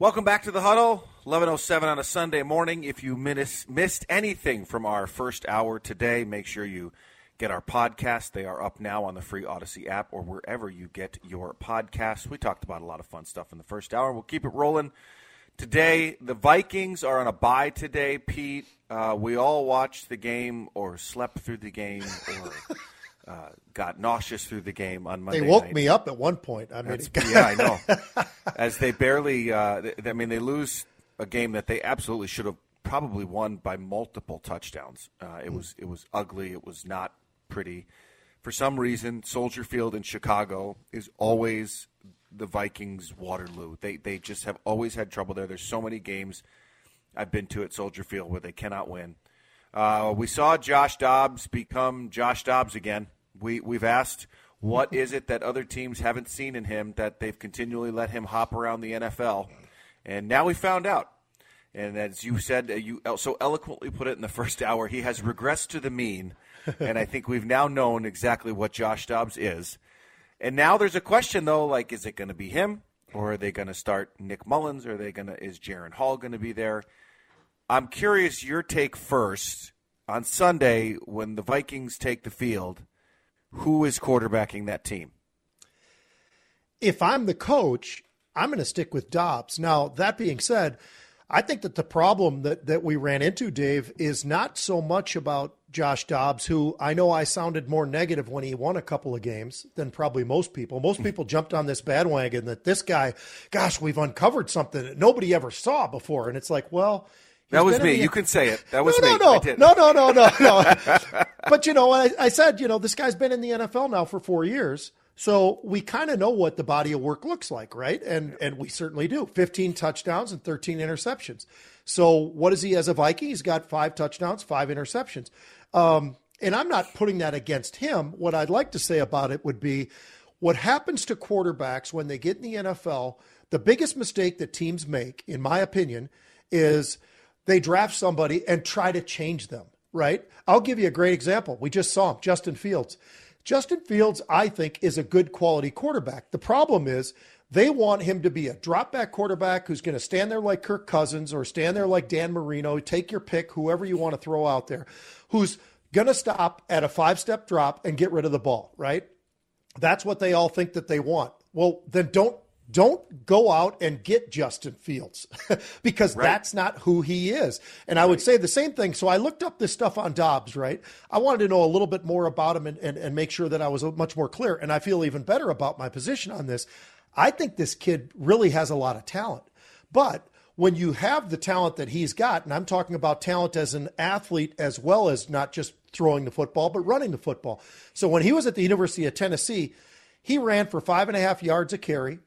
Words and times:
Welcome 0.00 0.24
back 0.24 0.44
to 0.44 0.50
the 0.50 0.62
huddle. 0.62 1.06
11:07 1.26 1.82
on 1.82 1.98
a 1.98 2.04
Sunday 2.04 2.42
morning. 2.42 2.84
If 2.84 3.04
you 3.04 3.18
miss, 3.18 3.68
missed 3.68 4.06
anything 4.08 4.64
from 4.64 4.86
our 4.86 5.06
first 5.06 5.46
hour 5.46 5.78
today, 5.78 6.24
make 6.24 6.46
sure 6.46 6.64
you 6.64 6.92
get 7.36 7.50
our 7.50 7.60
podcast. 7.60 8.32
They 8.32 8.46
are 8.46 8.62
up 8.62 8.80
now 8.80 9.04
on 9.04 9.12
the 9.12 9.20
free 9.20 9.44
Odyssey 9.44 9.90
app 9.90 10.08
or 10.10 10.22
wherever 10.22 10.70
you 10.70 10.88
get 10.90 11.18
your 11.22 11.52
podcasts. 11.52 12.26
We 12.26 12.38
talked 12.38 12.64
about 12.64 12.80
a 12.80 12.86
lot 12.86 12.98
of 12.98 13.04
fun 13.04 13.26
stuff 13.26 13.52
in 13.52 13.58
the 13.58 13.64
first 13.64 13.92
hour. 13.92 14.10
We'll 14.10 14.22
keep 14.22 14.46
it 14.46 14.54
rolling. 14.54 14.90
Today, 15.58 16.16
the 16.22 16.32
Vikings 16.32 17.04
are 17.04 17.20
on 17.20 17.26
a 17.26 17.32
bye 17.32 17.68
today, 17.68 18.16
Pete. 18.16 18.64
Uh, 18.88 19.14
we 19.18 19.36
all 19.36 19.66
watched 19.66 20.08
the 20.08 20.16
game 20.16 20.70
or 20.72 20.96
slept 20.96 21.40
through 21.40 21.58
the 21.58 21.70
game 21.70 22.04
or 22.40 22.52
uh, 23.30 23.50
got 23.74 24.00
nauseous 24.00 24.44
through 24.44 24.62
the 24.62 24.72
game 24.72 25.06
on 25.06 25.22
Monday 25.22 25.40
They 25.40 25.46
woke 25.46 25.64
night. 25.64 25.74
me 25.74 25.86
up 25.88 26.08
at 26.08 26.16
one 26.16 26.36
point. 26.36 26.70
I 26.74 26.82
mean, 26.82 26.98
yeah, 27.28 27.46
I 27.46 27.54
know. 27.54 27.78
As 28.56 28.78
they 28.78 28.90
barely, 28.90 29.52
uh, 29.52 29.82
th- 29.82 29.94
I 30.04 30.12
mean, 30.14 30.28
they 30.30 30.38
lose 30.40 30.84
a 31.18 31.26
game 31.26 31.52
that 31.52 31.66
they 31.68 31.80
absolutely 31.82 32.26
should 32.26 32.46
have 32.46 32.56
probably 32.82 33.24
won 33.24 33.56
by 33.56 33.76
multiple 33.76 34.38
touchdowns. 34.40 35.10
Uh, 35.20 35.40
it 35.44 35.52
was 35.52 35.74
it 35.78 35.84
was 35.84 36.06
ugly. 36.12 36.52
It 36.52 36.64
was 36.64 36.84
not 36.84 37.14
pretty. 37.48 37.86
For 38.42 38.50
some 38.50 38.80
reason, 38.80 39.22
Soldier 39.22 39.62
Field 39.64 39.94
in 39.94 40.02
Chicago 40.02 40.76
is 40.92 41.08
always 41.18 41.86
the 42.32 42.46
Vikings' 42.46 43.14
Waterloo. 43.16 43.76
They 43.80 43.96
they 43.96 44.18
just 44.18 44.44
have 44.44 44.56
always 44.64 44.94
had 44.96 45.10
trouble 45.10 45.34
there. 45.34 45.46
There's 45.46 45.62
so 45.62 45.80
many 45.80 45.98
games 46.00 46.42
I've 47.16 47.30
been 47.30 47.46
to 47.48 47.62
at 47.62 47.72
Soldier 47.74 48.02
Field 48.02 48.30
where 48.30 48.40
they 48.40 48.52
cannot 48.52 48.88
win. 48.88 49.16
Uh, 49.72 50.12
we 50.16 50.26
saw 50.26 50.56
Josh 50.56 50.96
Dobbs 50.96 51.46
become 51.46 52.10
Josh 52.10 52.42
Dobbs 52.42 52.74
again. 52.74 53.06
We 53.40 53.60
we've 53.60 53.84
asked 53.84 54.26
what 54.60 54.92
is 54.92 55.12
it 55.12 55.26
that 55.28 55.42
other 55.42 55.64
teams 55.64 56.00
haven't 56.00 56.28
seen 56.28 56.54
in 56.54 56.64
him 56.64 56.92
that 56.96 57.20
they've 57.20 57.38
continually 57.38 57.90
let 57.90 58.10
him 58.10 58.24
hop 58.24 58.52
around 58.52 58.80
the 58.80 58.92
NFL, 58.92 59.48
and 60.04 60.28
now 60.28 60.44
we 60.44 60.54
found 60.54 60.86
out. 60.86 61.10
And 61.72 61.96
as 61.96 62.24
you 62.24 62.38
said, 62.38 62.70
uh, 62.70 62.74
you 62.74 63.00
so 63.16 63.36
eloquently 63.40 63.90
put 63.90 64.08
it 64.08 64.16
in 64.16 64.22
the 64.22 64.28
first 64.40 64.62
hour, 64.62 64.88
he 64.88 65.02
has 65.02 65.20
regressed 65.20 65.68
to 65.68 65.80
the 65.80 65.90
mean, 65.90 66.34
and 66.78 66.98
I 66.98 67.04
think 67.04 67.28
we've 67.28 67.44
now 67.44 67.68
known 67.68 68.04
exactly 68.04 68.52
what 68.52 68.72
Josh 68.72 69.06
Dobbs 69.06 69.36
is. 69.36 69.78
And 70.40 70.56
now 70.56 70.78
there's 70.78 70.94
a 70.94 71.00
question 71.00 71.44
though, 71.44 71.66
like 71.66 71.92
is 71.92 72.06
it 72.06 72.16
going 72.16 72.28
to 72.28 72.34
be 72.34 72.48
him, 72.48 72.82
or 73.12 73.32
are 73.32 73.36
they 73.36 73.52
going 73.52 73.68
to 73.68 73.74
start 73.74 74.12
Nick 74.18 74.46
Mullens? 74.46 74.86
Or 74.86 74.92
are 74.92 74.96
they 74.96 75.12
going 75.12 75.26
to 75.26 75.42
is 75.42 75.58
Jaren 75.58 75.94
Hall 75.94 76.16
going 76.16 76.32
to 76.32 76.38
be 76.38 76.52
there? 76.52 76.82
I'm 77.68 77.88
curious 77.88 78.42
your 78.42 78.62
take 78.62 78.96
first 78.96 79.72
on 80.08 80.24
Sunday 80.24 80.94
when 81.04 81.36
the 81.36 81.42
Vikings 81.42 81.98
take 81.98 82.24
the 82.24 82.30
field. 82.30 82.82
Who 83.52 83.84
is 83.84 83.98
quarterbacking 83.98 84.66
that 84.66 84.84
team? 84.84 85.12
if 86.80 87.02
I'm 87.02 87.26
the 87.26 87.34
coach, 87.34 88.02
I'm 88.34 88.48
going 88.48 88.58
to 88.58 88.64
stick 88.64 88.94
with 88.94 89.10
Dobbs. 89.10 89.58
Now, 89.58 89.88
that 89.88 90.16
being 90.16 90.38
said, 90.38 90.78
I 91.28 91.42
think 91.42 91.62
that 91.62 91.76
the 91.76 91.84
problem 91.84 92.42
that, 92.42 92.66
that 92.66 92.82
we 92.82 92.96
ran 92.96 93.22
into, 93.22 93.50
Dave, 93.50 93.92
is 93.98 94.24
not 94.24 94.58
so 94.58 94.80
much 94.80 95.14
about 95.14 95.56
Josh 95.70 96.06
Dobbs, 96.06 96.46
who 96.46 96.74
I 96.80 96.94
know 96.94 97.10
I 97.10 97.24
sounded 97.24 97.68
more 97.68 97.86
negative 97.86 98.28
when 98.28 98.42
he 98.42 98.54
won 98.54 98.76
a 98.76 98.82
couple 98.82 99.14
of 99.14 99.22
games 99.22 99.66
than 99.76 99.92
probably 99.92 100.24
most 100.24 100.52
people. 100.52 100.80
Most 100.80 100.96
hmm. 100.96 101.04
people 101.04 101.24
jumped 101.24 101.54
on 101.54 101.66
this 101.66 101.80
bandwagon 101.80 102.46
that 102.46 102.64
this 102.64 102.82
guy, 102.82 103.14
gosh, 103.52 103.80
we've 103.80 103.98
uncovered 103.98 104.50
something 104.50 104.82
that 104.82 104.98
nobody 104.98 105.32
ever 105.32 105.52
saw 105.52 105.86
before. 105.86 106.28
And 106.28 106.36
it's 106.36 106.50
like, 106.50 106.72
well, 106.72 107.08
That 107.50 107.64
was 107.64 107.80
me. 107.80 108.00
You 108.00 108.08
can 108.08 108.26
say 108.26 108.48
it. 108.48 108.64
That 108.70 108.84
was 108.84 108.98
no, 109.00 109.12
me. 109.12 109.18
No, 109.18 109.72
no, 109.74 109.74
no, 109.74 109.92
no, 109.92 110.10
no, 110.10 110.10
no, 110.12 110.30
no. 111.12 111.24
but 111.48 111.66
you 111.66 111.74
know, 111.74 111.90
I, 111.90 112.10
I 112.18 112.28
said, 112.28 112.60
you 112.60 112.68
know, 112.68 112.78
this 112.78 112.94
guy's 112.94 113.14
been 113.14 113.32
in 113.32 113.40
the 113.40 113.50
NFL 113.50 113.90
now 113.90 114.04
for 114.04 114.20
four 114.20 114.44
years, 114.44 114.92
so 115.16 115.60
we 115.64 115.80
kind 115.80 116.10
of 116.10 116.18
know 116.18 116.30
what 116.30 116.56
the 116.56 116.64
body 116.64 116.92
of 116.92 117.00
work 117.00 117.24
looks 117.24 117.50
like, 117.50 117.74
right? 117.74 118.00
And 118.02 118.36
and 118.40 118.56
we 118.56 118.68
certainly 118.68 119.08
do. 119.08 119.26
Fifteen 119.26 119.74
touchdowns 119.74 120.32
and 120.32 120.42
thirteen 120.42 120.78
interceptions. 120.78 121.44
So 121.84 122.16
what 122.16 122.52
is 122.52 122.62
he 122.62 122.76
as 122.76 122.86
a 122.86 122.94
Viking? 122.94 123.28
He's 123.28 123.42
got 123.42 123.68
five 123.68 123.96
touchdowns, 123.96 124.42
five 124.44 124.68
interceptions. 124.68 125.30
Um, 125.74 126.16
and 126.40 126.54
I'm 126.54 126.68
not 126.68 126.94
putting 126.94 127.18
that 127.18 127.34
against 127.34 127.76
him. 127.76 128.12
What 128.12 128.34
I'd 128.34 128.50
like 128.50 128.72
to 128.72 128.78
say 128.78 128.98
about 128.98 129.30
it 129.30 129.44
would 129.44 129.60
be 129.60 129.90
what 130.38 130.56
happens 130.56 131.04
to 131.06 131.16
quarterbacks 131.16 131.92
when 131.92 132.06
they 132.06 132.16
get 132.16 132.36
in 132.36 132.42
the 132.42 132.54
NFL. 132.54 133.16
The 133.50 133.58
biggest 133.58 133.96
mistake 133.96 134.38
that 134.38 134.52
teams 134.52 134.86
make, 134.86 135.24
in 135.26 135.40
my 135.40 135.58
opinion, 135.58 136.08
is 136.50 136.98
they 137.46 137.60
draft 137.60 137.94
somebody 137.94 138.46
and 138.46 138.64
try 138.64 138.92
to 138.92 139.00
change 139.00 139.48
them, 139.48 139.66
right? 139.92 140.24
I'll 140.46 140.60
give 140.60 140.78
you 140.78 140.86
a 140.86 140.92
great 140.92 141.14
example. 141.14 141.56
We 141.60 141.70
just 141.70 141.92
saw 141.92 142.12
him, 142.12 142.18
Justin 142.20 142.54
Fields. 142.54 142.96
Justin 143.44 143.80
Fields, 143.80 144.20
I 144.28 144.48
think, 144.48 144.78
is 144.82 144.98
a 144.98 145.02
good 145.02 145.32
quality 145.32 145.70
quarterback. 145.70 146.30
The 146.30 146.38
problem 146.38 146.86
is 146.86 147.14
they 147.50 147.70
want 147.70 148.02
him 148.02 148.22
to 148.22 148.30
be 148.30 148.46
a 148.48 148.54
drop 148.54 148.92
back 148.92 149.10
quarterback 149.12 149.66
who's 149.66 149.80
going 149.80 149.94
to 149.94 150.00
stand 150.00 150.30
there 150.30 150.40
like 150.40 150.62
Kirk 150.62 150.86
Cousins 150.86 151.34
or 151.34 151.44
stand 151.44 151.76
there 151.76 151.86
like 151.86 152.08
Dan 152.08 152.32
Marino, 152.32 152.78
take 152.78 153.10
your 153.10 153.20
pick, 153.20 153.52
whoever 153.52 153.84
you 153.84 153.96
want 153.96 154.14
to 154.14 154.20
throw 154.20 154.46
out 154.46 154.68
there, 154.68 154.86
who's 155.30 155.58
going 155.92 156.06
to 156.06 156.14
stop 156.14 156.62
at 156.68 156.84
a 156.84 156.88
five 156.88 157.18
step 157.18 157.48
drop 157.48 157.84
and 157.84 157.96
get 157.96 158.12
rid 158.12 158.24
of 158.24 158.32
the 158.32 158.38
ball, 158.38 158.72
right? 158.76 159.08
That's 159.78 160.04
what 160.04 160.20
they 160.20 160.32
all 160.32 160.48
think 160.48 160.74
that 160.74 160.86
they 160.88 161.00
want. 161.00 161.32
Well, 161.52 161.82
then 161.88 162.10
don't 162.12 162.36
don't 162.70 163.26
go 163.26 163.50
out 163.50 163.80
and 163.82 164.02
get 164.02 164.30
Justin 164.30 164.74
Fields 164.74 165.26
because 165.82 166.14
that's 166.14 166.54
not 166.54 166.78
who 166.80 167.02
he 167.02 167.30
is. 167.30 167.60
And 167.88 167.98
I 167.98 168.06
would 168.06 168.20
say 168.20 168.36
the 168.36 168.48
same 168.48 168.72
thing. 168.72 168.94
So 168.94 169.08
I 169.08 169.16
looked 169.16 169.42
up 169.42 169.58
this 169.58 169.72
stuff 169.72 169.98
on 169.98 170.12
Dobbs, 170.12 170.56
right? 170.56 170.80
I 171.10 171.18
wanted 171.18 171.38
to 171.38 171.48
know 171.48 171.64
a 171.64 171.66
little 171.66 171.86
bit 171.86 172.04
more 172.04 172.26
about 172.26 172.56
him 172.56 172.66
and, 172.66 172.78
and, 172.78 172.96
and 172.96 173.14
make 173.14 173.30
sure 173.30 173.48
that 173.48 173.62
I 173.62 173.68
was 173.68 173.82
much 173.82 174.16
more 174.16 174.28
clear. 174.28 174.54
And 174.56 174.72
I 174.72 174.78
feel 174.78 175.04
even 175.04 175.22
better 175.22 175.50
about 175.50 175.78
my 175.78 175.88
position 175.88 176.32
on 176.32 176.46
this. 176.46 176.66
I 177.16 177.30
think 177.30 177.56
this 177.56 177.74
kid 177.74 178.12
really 178.14 178.50
has 178.50 178.70
a 178.70 178.76
lot 178.76 178.96
of 178.96 179.04
talent. 179.04 179.44
But 179.92 180.26
when 180.56 180.74
you 180.74 180.92
have 180.92 181.30
the 181.30 181.36
talent 181.36 181.76
that 181.76 181.88
he's 181.88 182.12
got, 182.12 182.44
and 182.44 182.52
I'm 182.52 182.66
talking 182.66 182.94
about 182.94 183.22
talent 183.22 183.56
as 183.56 183.74
an 183.74 183.88
athlete 183.98 184.54
as 184.58 184.78
well 184.78 185.08
as 185.08 185.28
not 185.28 185.52
just 185.52 185.72
throwing 185.92 186.24
the 186.24 186.30
football, 186.30 186.70
but 186.70 186.80
running 186.80 187.10
the 187.10 187.18
football. 187.18 187.62
So 187.94 188.08
when 188.08 188.22
he 188.22 188.32
was 188.32 188.46
at 188.46 188.54
the 188.54 188.62
University 188.62 189.06
of 189.06 189.14
Tennessee, 189.14 189.74
he 190.22 190.38
ran 190.38 190.66
for 190.66 190.80
five 190.80 191.08
and 191.08 191.16
a 191.16 191.20
half 191.20 191.42
yards 191.42 191.72
a 191.72 191.78
carry. 191.78 192.18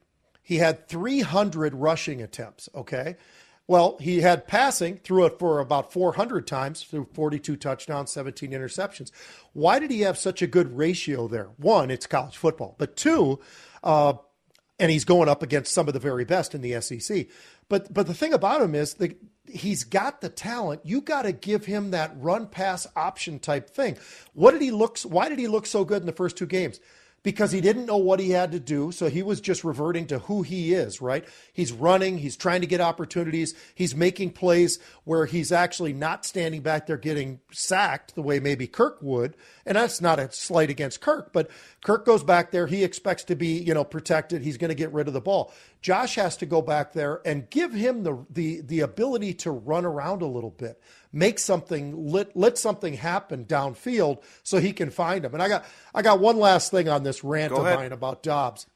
He 0.44 0.58
had 0.58 0.86
300 0.88 1.74
rushing 1.74 2.22
attempts. 2.22 2.68
Okay. 2.74 3.16
Well, 3.66 3.96
he 3.98 4.20
had 4.20 4.46
passing, 4.46 4.98
threw 4.98 5.24
it 5.24 5.38
for 5.38 5.58
about 5.58 5.90
400 5.90 6.46
times, 6.46 6.82
through 6.82 7.08
42 7.14 7.56
touchdowns, 7.56 8.10
17 8.10 8.50
interceptions. 8.50 9.10
Why 9.54 9.78
did 9.78 9.90
he 9.90 10.02
have 10.02 10.18
such 10.18 10.42
a 10.42 10.46
good 10.46 10.76
ratio 10.76 11.28
there? 11.28 11.48
One, 11.56 11.90
it's 11.90 12.06
college 12.06 12.36
football, 12.36 12.76
but 12.78 12.94
two, 12.94 13.40
uh, 13.82 14.14
and 14.78 14.90
he's 14.90 15.06
going 15.06 15.30
up 15.30 15.42
against 15.42 15.72
some 15.72 15.88
of 15.88 15.94
the 15.94 16.00
very 16.00 16.26
best 16.26 16.54
in 16.54 16.60
the 16.60 16.78
SEC. 16.82 17.26
But 17.70 17.92
but 17.94 18.06
the 18.06 18.12
thing 18.12 18.34
about 18.34 18.60
him 18.60 18.74
is 18.74 18.94
that 18.94 19.16
he's 19.46 19.84
got 19.84 20.20
the 20.20 20.28
talent. 20.28 20.82
You 20.84 21.00
got 21.00 21.22
to 21.22 21.32
give 21.32 21.64
him 21.64 21.92
that 21.92 22.12
run 22.16 22.48
pass 22.48 22.86
option 22.94 23.38
type 23.38 23.70
thing. 23.70 23.96
What 24.34 24.50
did 24.50 24.60
he 24.60 24.72
look? 24.72 24.98
Why 25.00 25.30
did 25.30 25.38
he 25.38 25.48
look 25.48 25.64
so 25.64 25.86
good 25.86 26.02
in 26.02 26.06
the 26.06 26.12
first 26.12 26.36
two 26.36 26.46
games? 26.46 26.80
Because 27.24 27.50
he 27.50 27.60
didn't 27.60 27.86
know 27.86 27.96
what 27.96 28.20
he 28.20 28.30
had 28.30 28.52
to 28.52 28.60
do. 28.60 28.92
So 28.92 29.08
he 29.08 29.22
was 29.22 29.40
just 29.40 29.64
reverting 29.64 30.06
to 30.08 30.20
who 30.20 30.42
he 30.42 30.74
is, 30.74 31.00
right? 31.00 31.24
He's 31.52 31.72
running, 31.72 32.18
he's 32.18 32.36
trying 32.36 32.60
to 32.60 32.66
get 32.68 32.80
opportunities, 32.80 33.54
he's 33.74 33.96
making 33.96 34.30
plays 34.32 34.78
where 35.02 35.26
he's 35.26 35.50
actually 35.50 35.94
not 35.94 36.24
standing 36.24 36.60
back 36.60 36.86
there 36.86 36.98
getting 36.98 37.40
sacked 37.50 38.14
the 38.14 38.22
way 38.22 38.38
maybe 38.38 38.68
Kirk 38.68 38.98
would. 39.00 39.36
And 39.66 39.76
that's 39.76 40.00
not 40.00 40.20
a 40.20 40.30
slight 40.30 40.70
against 40.70 41.00
Kirk, 41.00 41.32
but 41.32 41.50
Kirk 41.84 42.04
goes 42.04 42.24
back 42.24 42.50
there, 42.50 42.66
he 42.66 42.82
expects 42.82 43.22
to 43.24 43.36
be, 43.36 43.58
you 43.58 43.72
know, 43.72 43.84
protected, 43.84 44.42
he's 44.42 44.56
going 44.56 44.70
to 44.70 44.74
get 44.74 44.92
rid 44.92 45.06
of 45.06 45.14
the 45.14 45.20
ball. 45.20 45.54
Josh 45.80 46.16
has 46.16 46.36
to 46.38 46.46
go 46.46 46.60
back 46.60 46.94
there 46.94 47.20
and 47.24 47.48
give 47.50 47.72
him 47.72 48.02
the 48.02 48.26
the 48.28 48.62
the 48.62 48.80
ability 48.80 49.34
to 49.34 49.52
run 49.52 49.84
around 49.84 50.22
a 50.22 50.26
little 50.26 50.50
bit 50.50 50.80
make 51.14 51.38
something 51.38 52.08
let 52.10 52.36
let 52.36 52.58
something 52.58 52.94
happen 52.94 53.44
downfield 53.44 54.22
so 54.42 54.58
he 54.58 54.72
can 54.72 54.90
find 54.90 55.24
him. 55.24 55.32
And 55.32 55.42
I 55.42 55.48
got 55.48 55.64
I 55.94 56.02
got 56.02 56.20
one 56.20 56.38
last 56.38 56.70
thing 56.70 56.88
on 56.88 57.04
this 57.04 57.24
rant 57.24 57.52
Go 57.52 57.60
of 57.60 57.66
ahead. 57.66 57.78
mine 57.78 57.92
about 57.92 58.22
Dobbs. 58.22 58.66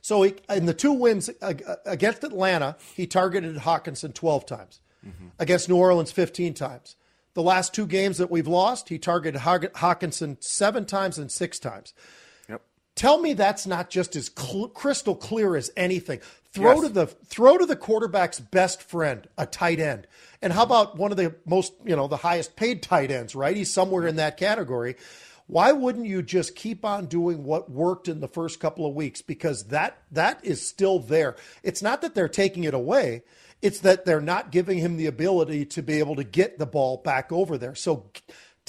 So 0.00 0.22
he, 0.22 0.34
in 0.48 0.64
the 0.64 0.72
two 0.72 0.92
wins 0.92 1.28
against 1.84 2.24
Atlanta, 2.24 2.76
he 2.94 3.06
targeted 3.06 3.56
Hockenson 3.56 4.14
12 4.14 4.46
times. 4.46 4.80
Mm-hmm. 5.06 5.26
Against 5.38 5.68
New 5.68 5.76
Orleans 5.76 6.10
15 6.10 6.54
times. 6.54 6.96
The 7.34 7.42
last 7.42 7.72
two 7.74 7.86
games 7.86 8.18
that 8.18 8.30
we've 8.30 8.48
lost, 8.48 8.88
he 8.88 8.98
targeted 8.98 9.40
Hockenson 9.42 10.42
7 10.42 10.84
times 10.84 11.18
and 11.18 11.30
6 11.30 11.58
times. 11.60 11.94
Yep. 12.48 12.62
Tell 12.96 13.18
me 13.20 13.34
that's 13.34 13.66
not 13.66 13.88
just 13.90 14.16
as 14.16 14.30
cl- 14.36 14.68
crystal 14.68 15.14
clear 15.14 15.56
as 15.56 15.70
anything. 15.76 16.20
Throw 16.52 16.72
Yes. 16.74 16.80
to 16.82 16.88
the 16.88 17.06
throw 17.06 17.56
to 17.58 17.64
the 17.66 17.76
quarterback's 17.76 18.40
best 18.40 18.82
friend, 18.82 19.28
a 19.38 19.46
tight 19.46 19.78
end. 19.78 20.08
And 20.42 20.52
how 20.52 20.64
about 20.64 20.96
one 20.98 21.12
of 21.12 21.16
the 21.16 21.36
most, 21.46 21.72
you 21.84 21.94
know, 21.94 22.08
the 22.08 22.16
highest 22.16 22.56
paid 22.56 22.82
tight 22.82 23.12
ends, 23.12 23.36
right? 23.36 23.56
He's 23.56 23.72
somewhere 23.72 24.08
in 24.08 24.16
that 24.16 24.36
category. 24.36 24.96
Why 25.46 25.70
wouldn't 25.70 26.06
you 26.06 26.22
just 26.22 26.56
keep 26.56 26.84
on 26.84 27.06
doing 27.06 27.44
what 27.44 27.70
worked 27.70 28.08
in 28.08 28.18
the 28.20 28.28
first 28.28 28.58
couple 28.58 28.84
of 28.86 28.94
weeks 28.94 29.22
because 29.22 29.64
that 29.66 29.98
that 30.10 30.44
is 30.44 30.66
still 30.66 30.98
there. 30.98 31.36
It's 31.62 31.82
not 31.82 32.02
that 32.02 32.16
they're 32.16 32.28
taking 32.28 32.64
it 32.64 32.74
away. 32.74 33.22
It's 33.62 33.80
that 33.80 34.04
they're 34.04 34.20
not 34.20 34.50
giving 34.50 34.78
him 34.78 34.96
the 34.96 35.06
ability 35.06 35.66
to 35.66 35.82
be 35.82 35.98
able 35.98 36.16
to 36.16 36.24
get 36.24 36.58
the 36.58 36.66
ball 36.66 36.96
back 36.98 37.30
over 37.30 37.58
there. 37.58 37.74
So 37.74 38.10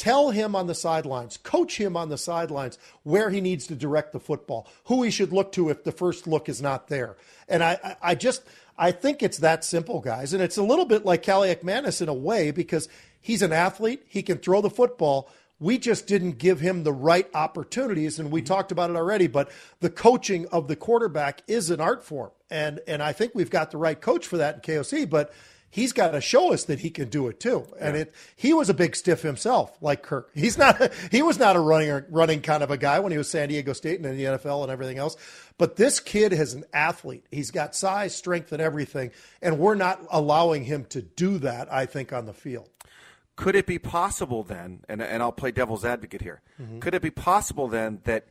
Tell 0.02 0.32
him 0.32 0.56
on 0.56 0.66
the 0.66 0.74
sidelines, 0.74 1.38
coach 1.38 1.78
him 1.78 1.96
on 1.96 2.10
the 2.10 2.18
sidelines 2.18 2.80
where 3.04 3.30
he 3.30 3.40
needs 3.40 3.68
to 3.68 3.76
direct 3.76 4.14
the 4.14 4.20
football, 4.20 4.68
who 4.86 5.04
he 5.04 5.12
should 5.12 5.32
look 5.32 5.52
to 5.52 5.70
if 5.70 5.84
the 5.84 5.92
first 5.92 6.26
look 6.26 6.50
is 6.50 6.60
not 6.60 6.88
there. 6.88 7.18
And 7.48 7.64
I, 7.64 7.98
I, 8.02 8.16
just, 8.16 8.42
I 8.78 8.94
think 8.94 9.22
it's 9.22 9.38
that 9.40 9.64
simple, 9.64 10.00
guys. 10.00 10.34
And 10.34 10.42
it's 10.42 10.58
a 10.58 10.64
little 10.64 10.86
bit 10.86 11.06
like 11.06 11.22
Kaliak 11.24 11.62
Manis 11.62 12.02
in 12.02 12.10
a 12.10 12.16
way 12.16 12.52
because 12.52 12.90
he's 13.20 13.42
an 13.42 13.54
athlete, 13.54 14.04
he 14.08 14.24
can 14.24 14.40
throw 14.40 14.62
the 14.62 14.70
football. 14.72 15.30
We 15.62 15.78
just 15.78 16.08
didn't 16.08 16.40
give 16.40 16.60
him 16.60 16.84
the 16.84 16.92
right 16.92 17.30
opportunities, 17.34 18.20
and 18.20 18.32
we 18.32 18.42
mm-hmm. 18.42 18.48
talked 18.48 18.72
about 18.72 18.90
it 18.90 18.98
already. 18.98 19.28
But 19.28 19.50
the 19.80 19.92
coaching 19.92 20.48
of 20.48 20.68
the 20.68 20.76
quarterback 20.76 21.44
is 21.48 21.70
an 21.70 21.80
art 21.80 22.04
form, 22.04 22.32
and 22.50 22.82
and 22.88 23.02
I 23.02 23.14
think 23.14 23.34
we've 23.36 23.50
got 23.50 23.72
the 23.72 23.78
right 23.78 24.00
coach 24.00 24.28
for 24.28 24.38
that 24.38 24.56
in 24.56 24.62
KOC. 24.62 25.10
But 25.10 25.32
he's 25.72 25.94
got 25.94 26.12
to 26.12 26.22
show 26.22 26.52
us 26.52 26.66
that 26.66 26.80
he 26.80 26.90
can 26.90 27.10
do 27.10 27.28
it 27.28 27.40
too. 27.40 27.66
And 27.80 27.96
it 27.96 28.14
he 28.36 28.54
was 28.54 28.70
a 28.70 28.74
big 28.74 28.96
stiff 28.96 29.22
himself, 29.22 29.76
like 29.82 30.04
Kirk. 30.04 30.30
He's 30.34 30.58
not 30.58 30.92
he 31.12 31.22
was 31.22 31.40
not 31.40 31.56
a 31.56 31.60
running 31.60 32.04
running 32.10 32.42
kind 32.42 32.62
of 32.62 32.70
a 32.70 32.78
guy 32.78 33.00
when 33.00 33.12
he 33.12 33.18
was 33.18 33.30
San 33.30 33.50
Diego 33.50 33.74
State 33.74 34.00
and 34.00 34.06
in 34.06 34.18
the 34.18 34.24
NFL 34.24 34.64
and 34.64 34.72
everything 34.72 34.98
else. 34.98 35.16
But 35.58 35.76
this 35.76 36.00
kid 36.00 36.34
is 36.34 36.54
an 36.56 36.66
athlete. 36.74 37.26
He's 37.32 37.52
got 37.52 37.76
size, 37.76 38.16
strength, 38.16 38.52
and 38.52 38.62
everything, 38.62 39.12
and 39.42 39.58
we're 39.58 39.76
not 39.76 40.02
allowing 40.12 40.66
him 40.66 40.86
to 40.90 41.04
do 41.04 41.38
that. 41.40 41.72
I 41.72 41.86
think 41.86 42.14
on 42.14 42.26
the 42.26 42.34
field. 42.34 42.71
Could 43.42 43.56
it 43.56 43.66
be 43.66 43.80
possible 43.80 44.44
then, 44.44 44.86
and, 44.88 45.02
and 45.02 45.24
I'll 45.24 45.32
play 45.32 45.50
devil's 45.50 45.84
advocate 45.84 46.22
here, 46.22 46.44
mm-hmm. 46.62 46.78
could 46.78 46.94
it 46.94 47.02
be 47.02 47.10
possible 47.10 47.68
then 47.68 48.02
that 48.04 48.28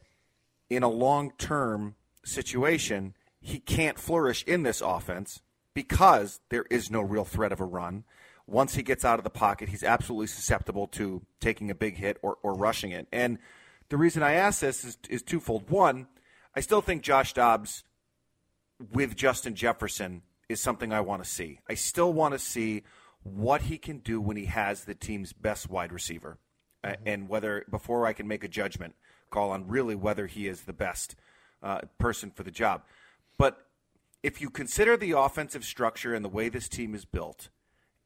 in 0.71 0.85
a 0.85 0.89
long 0.89 1.33
term 1.37 1.97
situation, 2.25 3.15
he 3.41 3.59
can't 3.59 3.99
flourish 3.99 4.45
in 4.45 4.63
this 4.63 4.81
offense 4.81 5.41
because 5.75 6.39
there 6.51 6.65
is 6.71 6.93
no 6.93 7.01
real 7.01 7.25
threat 7.25 7.51
of 7.51 7.59
a 7.59 7.65
run? 7.65 8.05
Once 8.47 8.77
he 8.77 8.85
gets 8.85 9.05
out 9.05 9.19
of 9.19 9.25
the 9.25 9.31
pocket, 9.31 9.69
he's 9.69 9.83
absolutely 9.83 10.29
susceptible 10.29 10.87
to 10.87 11.23
taking 11.41 11.73
a 11.73 11.75
big 11.75 11.97
hit 11.97 12.17
or, 12.23 12.39
or 12.45 12.55
rushing 12.55 12.93
it. 12.93 13.09
And 13.11 13.41
the 13.89 13.97
reason 13.97 14.23
I 14.23 14.35
ask 14.35 14.61
this 14.61 14.85
is, 14.85 14.97
is 15.09 15.25
twofold. 15.25 15.71
One, 15.71 16.07
I 16.55 16.61
still 16.61 16.83
think 16.83 17.03
Josh 17.03 17.33
Dobbs 17.33 17.83
with 18.93 19.17
Justin 19.17 19.57
Jefferson 19.57 20.23
is 20.49 20.61
something 20.61 20.93
I 20.93 21.01
want 21.01 21.25
to 21.25 21.29
see. 21.29 21.59
I 21.69 21.75
still 21.75 22.13
want 22.13 22.35
to 22.35 22.39
see 22.39 22.85
what 23.23 23.63
he 23.63 23.79
can 23.79 23.99
do 23.99 24.21
when 24.21 24.37
he 24.37 24.47
has 24.47 24.85
the 24.85 24.95
team's 24.95 25.33
best 25.33 25.69
wide 25.69 25.93
receiver, 25.93 26.39
uh, 26.83 26.95
and 27.05 27.29
whether 27.29 27.65
before 27.71 28.07
I 28.07 28.13
can 28.13 28.27
make 28.27 28.45
a 28.45 28.49
judgment 28.49 28.95
call 29.31 29.51
on 29.51 29.69
really 29.69 29.95
whether 29.95 30.27
he 30.27 30.47
is 30.47 30.63
the 30.63 30.73
best 30.73 31.15
uh, 31.63 31.81
person 31.99 32.31
for 32.31 32.43
the 32.43 32.51
job. 32.51 32.83
But 33.39 33.67
if 34.23 34.41
you 34.41 34.51
consider 34.51 34.97
the 34.97 35.13
offensive 35.13 35.65
structure 35.65 36.15
and 36.15 36.25
the 36.25 36.29
way 36.29 36.49
this 36.49 36.69
team 36.69 36.95
is 36.95 37.05
built, 37.05 37.49